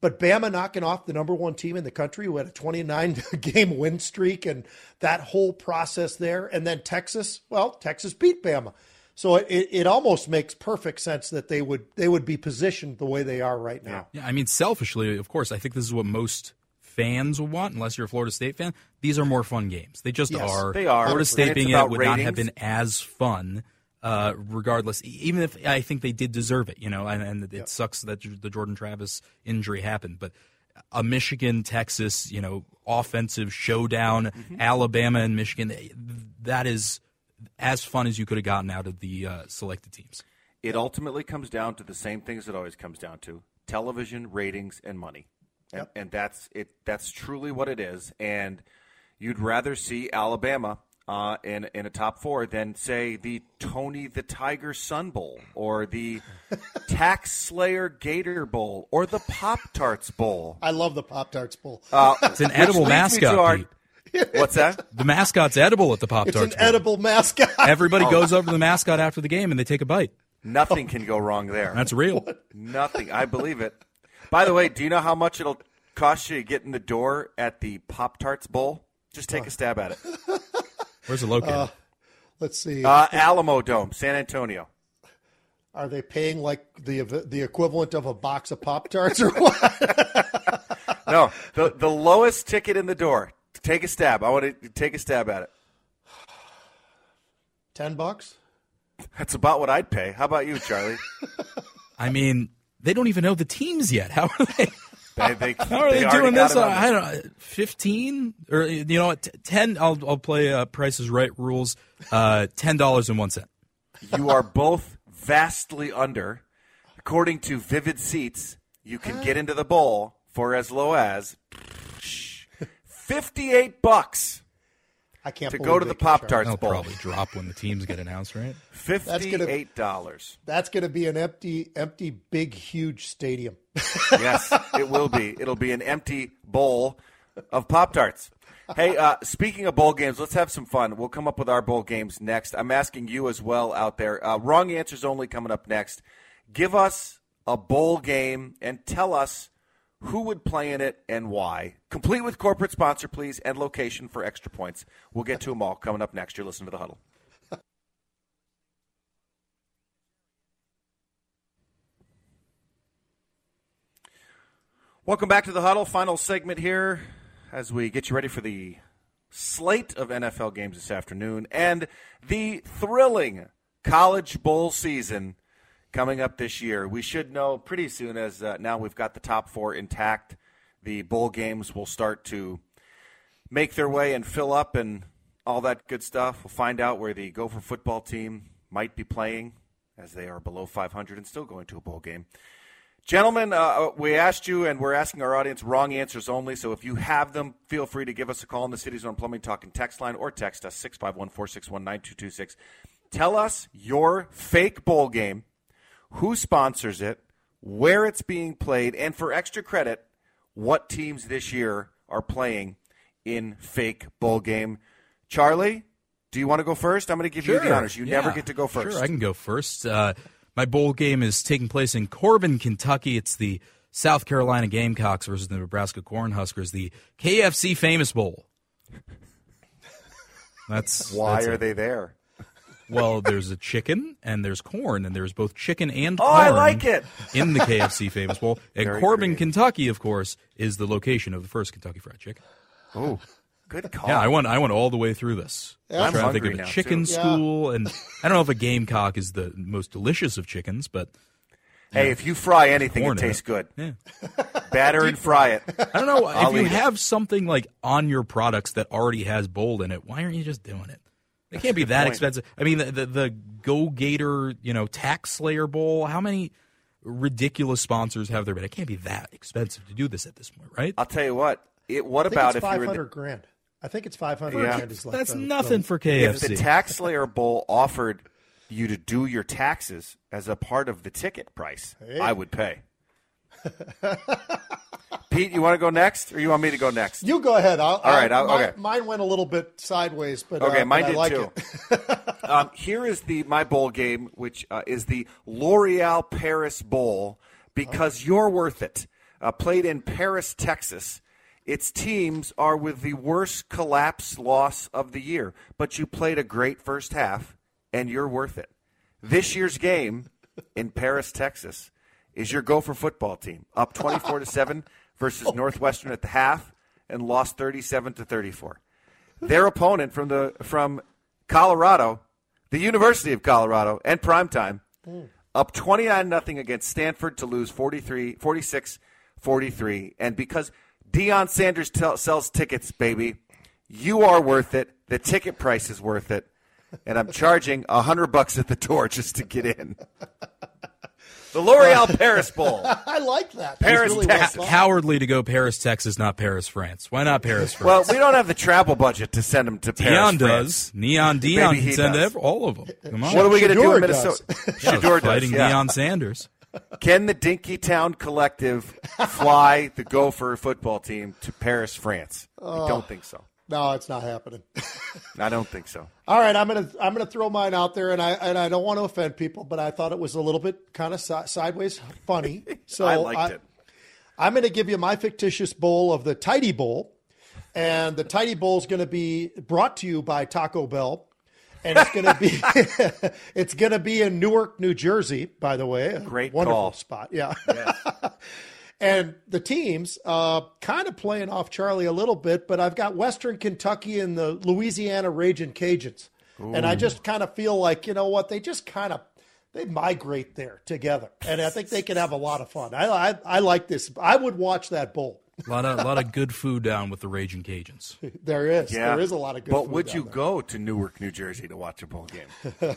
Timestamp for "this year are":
211.28-212.22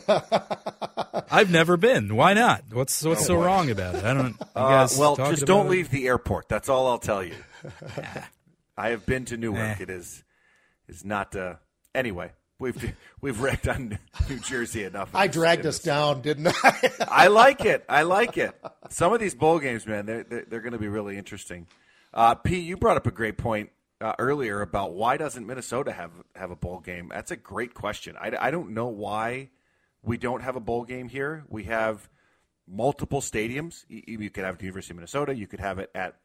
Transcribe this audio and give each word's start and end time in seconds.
I've 1.30 1.50
never 1.50 1.76
been. 1.76 2.14
Why 2.14 2.34
not? 2.34 2.64
What's 2.72 3.02
what's 3.04 3.24
so 3.26 3.36
boy. 3.36 3.44
wrong 3.46 3.70
about 3.70 3.94
it? 3.96 4.04
I 4.04 4.14
don't. 4.14 4.36
You 4.40 4.46
Uh, 4.62 4.88
well, 4.98 5.16
just 5.16 5.46
don't 5.46 5.66
it? 5.66 5.70
leave 5.70 5.90
the 5.90 6.06
airport. 6.06 6.48
That's 6.48 6.68
all 6.68 6.86
I'll 6.88 6.98
tell 6.98 7.22
you. 7.24 7.34
I 8.76 8.90
have 8.90 9.06
been 9.06 9.24
to 9.26 9.36
Newark. 9.36 9.80
Eh. 9.80 9.84
It 9.84 9.90
is 9.90 10.22
is 10.88 11.04
not. 11.04 11.34
Uh, 11.36 11.54
anyway, 11.94 12.32
we've 12.58 12.94
we've 13.20 13.40
wrecked 13.40 13.68
on 13.68 13.98
New 14.28 14.38
Jersey 14.38 14.84
enough. 14.84 15.10
I 15.14 15.28
dragged 15.28 15.64
us 15.66 15.76
this- 15.78 15.84
down, 15.84 16.20
didn't 16.20 16.48
I? 16.62 16.90
I 17.08 17.26
like 17.28 17.64
it. 17.64 17.84
I 17.88 18.02
like 18.02 18.36
it. 18.36 18.52
Some 18.90 19.12
of 19.12 19.20
these 19.20 19.34
bowl 19.34 19.58
games, 19.60 19.86
man, 19.86 20.04
they're 20.06 20.24
they're, 20.24 20.44
they're 20.48 20.60
going 20.60 20.72
to 20.72 20.78
be 20.78 20.88
really 20.88 21.16
interesting. 21.16 21.66
Uh, 22.12 22.34
P, 22.34 22.58
you 22.60 22.76
brought 22.76 22.96
up 22.96 23.06
a 23.06 23.10
great 23.12 23.38
point 23.38 23.70
uh, 24.00 24.14
earlier 24.18 24.60
about 24.62 24.94
why 24.94 25.16
doesn't 25.16 25.46
Minnesota 25.46 25.92
have 25.92 26.10
have 26.34 26.50
a 26.50 26.56
bowl 26.56 26.80
game? 26.80 27.10
That's 27.12 27.30
a 27.30 27.36
great 27.36 27.74
question. 27.74 28.16
I, 28.20 28.32
I 28.40 28.50
don't 28.50 28.70
know 28.70 28.88
why 28.88 29.50
we 30.02 30.16
don't 30.16 30.42
have 30.42 30.56
a 30.56 30.60
bowl 30.60 30.84
game 30.84 31.08
here. 31.08 31.44
We 31.48 31.64
have 31.64 32.08
multiple 32.66 33.20
stadiums. 33.20 33.84
Y- 33.90 34.02
You 34.06 34.30
could 34.30 34.44
have 34.44 34.54
it 34.54 34.56
at 34.56 34.58
the 34.60 34.64
University 34.66 34.92
of 34.92 34.96
Minnesota. 34.96 35.34
You 35.34 35.46
could 35.46 35.60
have 35.60 35.78
it 35.78 35.90
at 35.94 36.16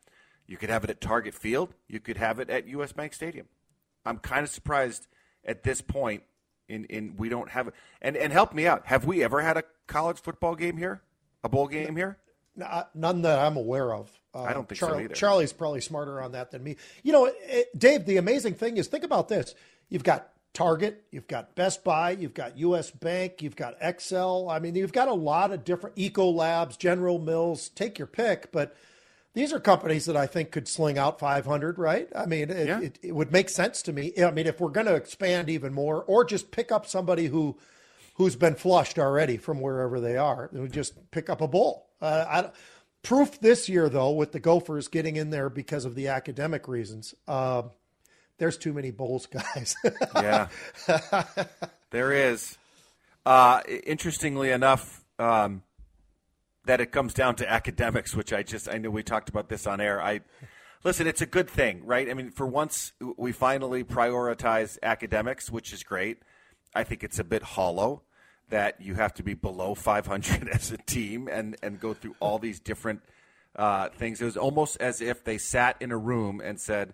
you 0.47 0.57
could 0.57 0.69
have 0.69 0.83
it 0.83 0.89
at 0.89 1.01
Target 1.01 1.33
Field. 1.33 1.73
You 1.87 1.99
could 1.99 2.17
have 2.17 2.39
it 2.39 2.49
at 2.49 2.67
U.S. 2.67 2.91
Bank 2.91 3.13
Stadium. 3.13 3.47
I'm 4.05 4.19
kind 4.19 4.43
of 4.43 4.49
surprised 4.49 5.07
at 5.43 5.63
this 5.63 5.81
point. 5.81 6.23
In, 6.67 6.85
in 6.85 7.15
we 7.17 7.29
don't 7.29 7.49
have 7.51 7.67
it. 7.67 7.75
And 8.01 8.17
and 8.17 8.33
help 8.33 8.53
me 8.53 8.65
out. 8.65 8.87
Have 8.87 9.05
we 9.05 9.23
ever 9.23 9.41
had 9.41 9.55
a 9.57 9.63
college 9.85 10.19
football 10.19 10.55
game 10.55 10.77
here? 10.77 11.01
A 11.43 11.49
bowl 11.49 11.67
game 11.67 11.95
here? 11.95 12.17
No, 12.55 12.83
None 12.93 13.21
that 13.23 13.39
I'm 13.39 13.57
aware 13.57 13.93
of. 13.93 14.09
Uh, 14.33 14.43
I 14.43 14.53
don't 14.53 14.67
think 14.67 14.79
so 14.79 14.99
either. 14.99 15.13
Charlie's 15.13 15.53
probably 15.53 15.81
smarter 15.81 16.21
on 16.21 16.33
that 16.33 16.51
than 16.51 16.63
me. 16.63 16.75
You 17.03 17.13
know, 17.13 17.25
it, 17.25 17.77
Dave, 17.77 18.05
the 18.05 18.17
amazing 18.17 18.55
thing 18.55 18.77
is 18.77 18.87
think 18.87 19.03
about 19.03 19.29
this. 19.29 19.55
You've 19.89 20.03
got 20.03 20.29
Target, 20.53 21.03
you've 21.11 21.27
got 21.27 21.55
Best 21.55 21.83
Buy, 21.83 22.11
you've 22.11 22.33
got 22.33 22.57
US 22.57 22.89
Bank, 22.91 23.41
you've 23.41 23.55
got 23.55 23.79
Xcel. 23.79 24.51
I 24.53 24.59
mean, 24.59 24.75
you've 24.75 24.93
got 24.93 25.07
a 25.09 25.13
lot 25.13 25.51
of 25.51 25.63
different 25.63 25.95
Ecolabs, 25.97 26.77
General 26.77 27.19
Mills, 27.19 27.69
take 27.69 27.97
your 27.99 28.07
pick, 28.07 28.51
but 28.53 28.75
these 29.33 29.51
are 29.51 29.59
companies 29.59 30.05
that 30.05 30.15
I 30.15 30.27
think 30.27 30.51
could 30.51 30.67
sling 30.69 30.97
out 30.97 31.19
500, 31.19 31.77
right? 31.77 32.07
I 32.15 32.25
mean, 32.25 32.49
it, 32.49 32.67
Yeah. 32.67 32.79
it, 32.79 32.99
it 33.01 33.11
would 33.13 33.33
make 33.33 33.49
sense 33.49 33.81
to 33.83 33.91
me. 33.93 34.13
I 34.21 34.31
mean, 34.31 34.47
if 34.47 34.61
we're 34.61 34.69
going 34.69 34.87
to 34.87 34.95
expand 34.95 35.49
even 35.49 35.73
more 35.73 36.03
or 36.03 36.23
just 36.23 36.51
pick 36.51 36.71
up 36.71 36.85
somebody 36.85 37.27
who 37.27 37.57
who's 38.15 38.35
been 38.35 38.55
flushed 38.55 38.97
already 38.97 39.37
from 39.37 39.61
wherever 39.61 39.99
they 39.99 40.17
are. 40.17 40.49
They 40.51 40.59
would 40.59 40.73
just 40.73 41.11
pick 41.11 41.29
up 41.29 41.41
a 41.41 41.47
bowl. 41.47 41.84
Uh, 42.01 42.25
I, 42.27 42.51
proof 43.03 43.39
this 43.39 43.69
year, 43.69 43.89
though, 43.89 44.11
with 44.11 44.31
the 44.31 44.39
Gophers 44.39 44.87
getting 44.87 45.15
in 45.15 45.29
there 45.29 45.49
because 45.49 45.85
of 45.85 45.95
the 45.95 46.07
academic 46.09 46.67
reasons. 46.67 47.13
Um, 47.27 47.71
there's 48.37 48.57
too 48.57 48.73
many 48.73 48.91
bowls, 48.91 49.25
guys. 49.55 49.75
Yeah, 50.15 50.47
there 51.91 52.11
is. 52.11 52.57
Uh, 53.25 53.61
interestingly 53.67 54.51
enough, 54.51 55.03
um, 55.17 55.63
that 56.65 56.81
it 56.81 56.91
comes 56.91 57.13
down 57.13 57.35
to 57.35 57.49
academics, 57.49 58.15
which 58.15 58.33
I 58.33 58.43
just 58.43 58.69
I 58.69 58.77
knew 58.77 58.91
we 58.91 59.03
talked 59.03 59.29
about 59.29 59.49
this 59.49 59.65
on 59.67 59.79
air. 59.79 60.01
I 60.01 60.21
listen, 60.83 61.07
it's 61.07 61.21
a 61.21 61.25
good 61.25 61.49
thing, 61.49 61.85
right? 61.85 62.09
I 62.09 62.13
mean, 62.13 62.31
for 62.31 62.45
once 62.45 62.93
we 63.17 63.31
finally 63.31 63.83
prioritize 63.83 64.77
academics, 64.83 65.49
which 65.49 65.73
is 65.73 65.83
great. 65.83 66.19
I 66.73 66.83
think 66.83 67.03
it's 67.03 67.19
a 67.19 67.23
bit 67.23 67.41
hollow 67.41 68.01
that 68.49 68.81
you 68.81 68.95
have 68.95 69.13
to 69.15 69.23
be 69.23 69.33
below 69.33 69.75
500 69.75 70.49
as 70.53 70.71
a 70.71 70.77
team 70.77 71.27
and 71.31 71.55
and 71.63 71.79
go 71.79 71.93
through 71.93 72.15
all 72.19 72.39
these 72.39 72.59
different 72.59 73.01
uh, 73.55 73.89
things. 73.89 74.21
It 74.21 74.25
was 74.25 74.37
almost 74.37 74.77
as 74.79 75.01
if 75.01 75.23
they 75.23 75.37
sat 75.37 75.77
in 75.81 75.91
a 75.91 75.97
room 75.97 76.41
and 76.43 76.59
said. 76.59 76.93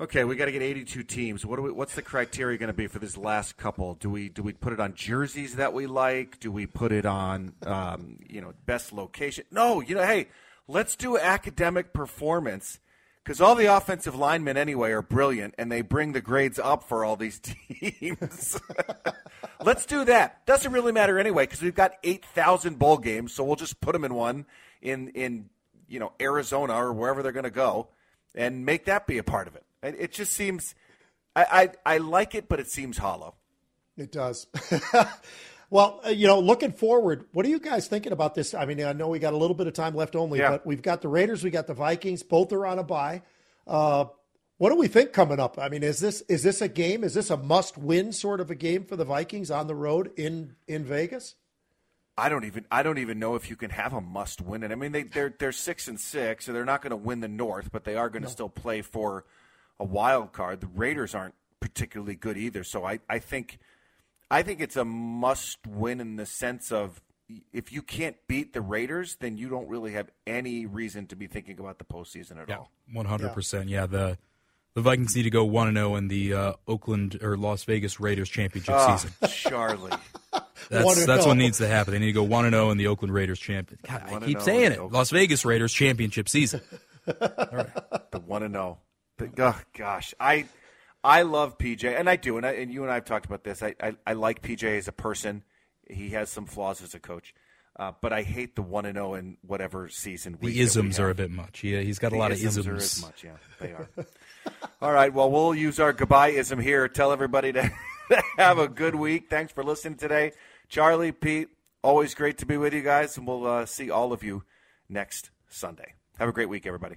Okay, 0.00 0.24
we 0.24 0.34
got 0.34 0.46
to 0.46 0.52
get 0.52 0.62
82 0.62 1.02
teams. 1.02 1.44
What 1.44 1.56
do 1.56 1.62
we, 1.62 1.70
what's 1.72 1.94
the 1.94 2.00
criteria 2.00 2.56
going 2.56 2.68
to 2.68 2.72
be 2.72 2.86
for 2.86 2.98
this 2.98 3.18
last 3.18 3.58
couple? 3.58 3.96
Do 3.96 4.08
we 4.08 4.30
do 4.30 4.42
we 4.42 4.54
put 4.54 4.72
it 4.72 4.80
on 4.80 4.94
jerseys 4.94 5.56
that 5.56 5.74
we 5.74 5.86
like? 5.86 6.40
Do 6.40 6.50
we 6.50 6.64
put 6.64 6.90
it 6.90 7.04
on 7.04 7.52
um, 7.66 8.16
you 8.26 8.40
know 8.40 8.54
best 8.64 8.94
location? 8.94 9.44
No, 9.50 9.82
you 9.82 9.94
know, 9.94 10.02
hey, 10.02 10.28
let's 10.66 10.96
do 10.96 11.18
academic 11.18 11.92
performance 11.92 12.78
because 13.24 13.40
all 13.40 13.54
the 13.54 13.66
offensive 13.66 14.14
linemen 14.14 14.56
anyway 14.56 14.90
are 14.90 15.02
brilliant 15.02 15.54
and 15.58 15.70
they 15.70 15.82
bring 15.82 16.12
the 16.12 16.20
grades 16.20 16.58
up 16.58 16.84
for 16.84 17.04
all 17.04 17.16
these 17.16 17.38
teams. 17.70 18.60
let's 19.64 19.86
do 19.86 20.04
that. 20.04 20.44
Doesn't 20.46 20.72
really 20.72 20.92
matter 20.92 21.18
anyway 21.18 21.44
because 21.44 21.62
we've 21.62 21.74
got 21.74 21.92
8,000 22.02 22.78
bowl 22.78 22.98
games, 22.98 23.32
so 23.32 23.44
we'll 23.44 23.56
just 23.56 23.80
put 23.80 23.92
them 23.92 24.04
in 24.04 24.14
one 24.14 24.46
in 24.82 25.08
in 25.10 25.50
you 25.88 26.00
know 26.00 26.12
Arizona 26.20 26.74
or 26.74 26.92
wherever 26.92 27.22
they're 27.22 27.32
going 27.32 27.44
to 27.44 27.50
go 27.50 27.88
and 28.34 28.64
make 28.64 28.86
that 28.86 29.06
be 29.06 29.18
a 29.18 29.22
part 29.22 29.48
of 29.48 29.56
it. 29.56 29.64
It, 29.82 29.96
it 29.98 30.12
just 30.12 30.32
seems, 30.32 30.74
I, 31.34 31.70
I 31.86 31.94
I 31.94 31.98
like 31.98 32.34
it, 32.34 32.48
but 32.48 32.60
it 32.60 32.68
seems 32.68 32.98
hollow. 32.98 33.34
It 33.96 34.12
does. 34.12 34.46
well, 35.70 36.00
uh, 36.04 36.10
you 36.10 36.26
know, 36.26 36.40
looking 36.40 36.72
forward, 36.72 37.24
what 37.32 37.46
are 37.46 37.48
you 37.48 37.60
guys 37.60 37.86
thinking 37.88 38.12
about 38.12 38.34
this? 38.34 38.54
I 38.54 38.64
mean, 38.66 38.82
I 38.82 38.92
know 38.92 39.08
we 39.08 39.18
got 39.18 39.32
a 39.32 39.36
little 39.36 39.54
bit 39.56 39.66
of 39.66 39.72
time 39.72 39.94
left 39.94 40.16
only, 40.16 40.40
Yeah. 40.40 40.50
but 40.50 40.66
we've 40.66 40.82
got 40.82 41.00
the 41.00 41.08
Raiders, 41.08 41.42
we 41.44 41.50
got 41.50 41.66
the 41.66 41.74
Vikings, 41.74 42.22
both 42.22 42.52
are 42.52 42.66
on 42.66 42.78
a 42.78 42.82
bye. 42.84 43.22
Uh, 43.66 44.06
What 44.58 44.68
do 44.70 44.76
we 44.76 44.88
think 44.88 45.12
coming 45.14 45.40
up? 45.40 45.58
I 45.58 45.70
mean, 45.70 45.82
is 45.82 46.00
this 46.00 46.20
is 46.22 46.42
this 46.42 46.60
a 46.60 46.68
game? 46.68 47.02
Is 47.02 47.14
this 47.14 47.30
a 47.30 47.36
must 47.38 47.78
win 47.78 48.12
sort 48.12 48.40
of 48.40 48.50
a 48.50 48.54
game 48.54 48.84
for 48.84 48.94
the 48.94 49.06
Vikings 49.06 49.50
on 49.50 49.68
the 49.68 49.74
road 49.74 50.10
in 50.18 50.54
in 50.68 50.84
Vegas? 50.84 51.34
I 52.18 52.28
don't 52.28 52.44
even 52.44 52.66
I 52.70 52.82
don't 52.82 52.98
even 52.98 53.18
know 53.18 53.36
if 53.36 53.48
you 53.48 53.56
can 53.56 53.70
have 53.70 53.94
a 53.94 54.02
must 54.02 54.42
win 54.42 54.62
it. 54.62 54.70
I 54.70 54.74
mean 54.74 54.92
they 54.92 55.04
they're 55.04 55.32
they're 55.38 55.52
six 55.52 55.88
and 55.88 55.98
six, 55.98 56.44
so 56.44 56.52
they're 56.52 56.66
not 56.66 56.82
going 56.82 56.90
to 56.90 56.96
win 56.96 57.20
the 57.20 57.28
North, 57.28 57.72
but 57.72 57.84
they 57.84 57.96
are 57.96 58.10
going 58.10 58.20
to 58.22 58.28
no. 58.28 58.32
still 58.32 58.50
play 58.50 58.82
for 58.82 59.24
a 59.78 59.84
wild 59.84 60.32
card. 60.32 60.60
The 60.60 60.66
Raiders 60.66 61.14
aren't 61.14 61.36
particularly 61.60 62.14
good 62.14 62.36
either, 62.36 62.62
so 62.62 62.84
I, 62.84 62.98
I 63.08 63.18
think 63.18 63.58
I 64.30 64.42
think 64.42 64.60
it's 64.60 64.76
a 64.76 64.84
must 64.84 65.66
win 65.66 66.00
in 66.00 66.16
the 66.16 66.26
sense 66.26 66.70
of 66.70 67.02
if 67.52 67.72
you 67.72 67.82
can't 67.82 68.16
beat 68.26 68.52
the 68.52 68.60
Raiders, 68.60 69.16
then 69.20 69.36
you 69.36 69.48
don't 69.48 69.68
really 69.68 69.92
have 69.92 70.10
any 70.26 70.66
reason 70.66 71.06
to 71.08 71.16
be 71.16 71.26
thinking 71.26 71.58
about 71.58 71.78
the 71.78 71.84
postseason 71.84 72.40
at 72.40 72.48
yeah, 72.48 72.58
all. 72.58 72.70
One 72.92 73.06
hundred 73.06 73.32
percent. 73.32 73.68
Yeah, 73.68 73.86
the 73.86 74.18
the 74.74 74.82
Vikings 74.82 75.16
need 75.16 75.24
to 75.24 75.30
go 75.30 75.44
one 75.44 75.68
and 75.68 75.76
zero 75.76 75.92
oh 75.92 75.96
in 75.96 76.08
the 76.08 76.34
uh, 76.34 76.52
Oakland 76.66 77.18
or 77.22 77.36
Las 77.36 77.64
Vegas 77.64 77.98
Raiders 78.00 78.28
championship 78.28 78.74
oh, 78.76 78.96
season. 78.96 79.12
Charlie. 79.28 79.92
That's 80.70 81.06
that's 81.06 81.26
what 81.26 81.32
oh. 81.32 81.34
needs 81.34 81.58
to 81.58 81.66
happen. 81.66 81.92
They 81.92 81.98
need 81.98 82.06
to 82.06 82.12
go 82.12 82.22
one 82.22 82.44
and 82.44 82.54
zero 82.54 82.70
in 82.70 82.78
the 82.78 82.86
Oakland 82.86 83.12
Raiders 83.12 83.40
champion. 83.40 83.80
God, 83.86 84.02
I 84.06 84.20
keep 84.20 84.40
saying 84.40 84.72
it. 84.72 84.92
Las 84.92 85.10
Vegas 85.10 85.44
Raiders 85.44 85.72
championship 85.72 86.28
season. 86.28 86.60
The 87.06 88.20
one 88.24 88.42
and 88.42 88.54
zero. 88.54 88.78
Oh, 89.38 89.60
gosh, 89.76 90.14
I 90.20 90.46
I 91.02 91.22
love 91.22 91.56
PJ, 91.58 91.98
and 91.98 92.10
I 92.10 92.16
do, 92.16 92.36
and, 92.36 92.46
I, 92.46 92.52
and 92.52 92.72
you 92.72 92.82
and 92.82 92.90
I 92.90 92.94
have 92.94 93.04
talked 93.04 93.26
about 93.26 93.42
this. 93.42 93.62
I, 93.62 93.74
I, 93.82 93.96
I 94.06 94.12
like 94.12 94.42
PJ 94.42 94.78
as 94.78 94.88
a 94.88 94.92
person. 94.92 95.42
He 95.88 96.10
has 96.10 96.28
some 96.30 96.46
flaws 96.46 96.82
as 96.82 96.94
a 96.94 97.00
coach. 97.00 97.34
Uh, 97.78 97.92
but 98.02 98.12
I 98.12 98.22
hate 98.22 98.56
the 98.56 98.62
one 98.62 98.84
and 98.84 98.96
zero 98.96 99.14
in 99.14 99.38
whatever 99.40 99.88
season. 99.88 100.36
The 100.38 100.60
isms 100.60 100.98
are 100.98 101.08
a 101.08 101.14
bit 101.14 101.30
much. 101.30 101.64
Yeah, 101.64 101.80
he's 101.80 101.98
got 101.98 102.10
the 102.10 102.18
a 102.18 102.18
lot 102.18 102.30
of 102.30 102.36
isms. 102.36 102.58
isms. 102.58 102.68
Are 102.68 102.76
as 102.76 103.02
much. 103.02 103.24
Yeah, 103.24 103.36
they 103.58 103.68
are. 103.68 103.88
All 104.82 104.92
right. 104.92 105.12
Well, 105.12 105.30
we'll 105.30 105.54
use 105.54 105.80
our 105.80 105.92
goodbye 105.92 106.28
ism 106.28 106.58
here. 106.58 106.88
Tell 106.88 107.10
everybody 107.10 107.52
to 107.54 107.70
have 108.36 108.58
a 108.58 108.68
good 108.68 108.94
week. 108.94 109.30
Thanks 109.30 109.52
for 109.52 109.64
listening 109.64 109.96
today. 109.96 110.32
Charlie, 110.68 111.12
Pete, 111.12 111.48
always 111.82 112.14
great 112.14 112.38
to 112.38 112.46
be 112.46 112.56
with 112.56 112.74
you 112.74 112.82
guys, 112.82 113.16
and 113.16 113.26
we'll 113.26 113.46
uh, 113.46 113.66
see 113.66 113.90
all 113.90 114.12
of 114.12 114.22
you 114.22 114.44
next 114.88 115.30
Sunday. 115.48 115.94
Have 116.18 116.28
a 116.28 116.32
great 116.32 116.48
week, 116.50 116.66
everybody. 116.66 116.96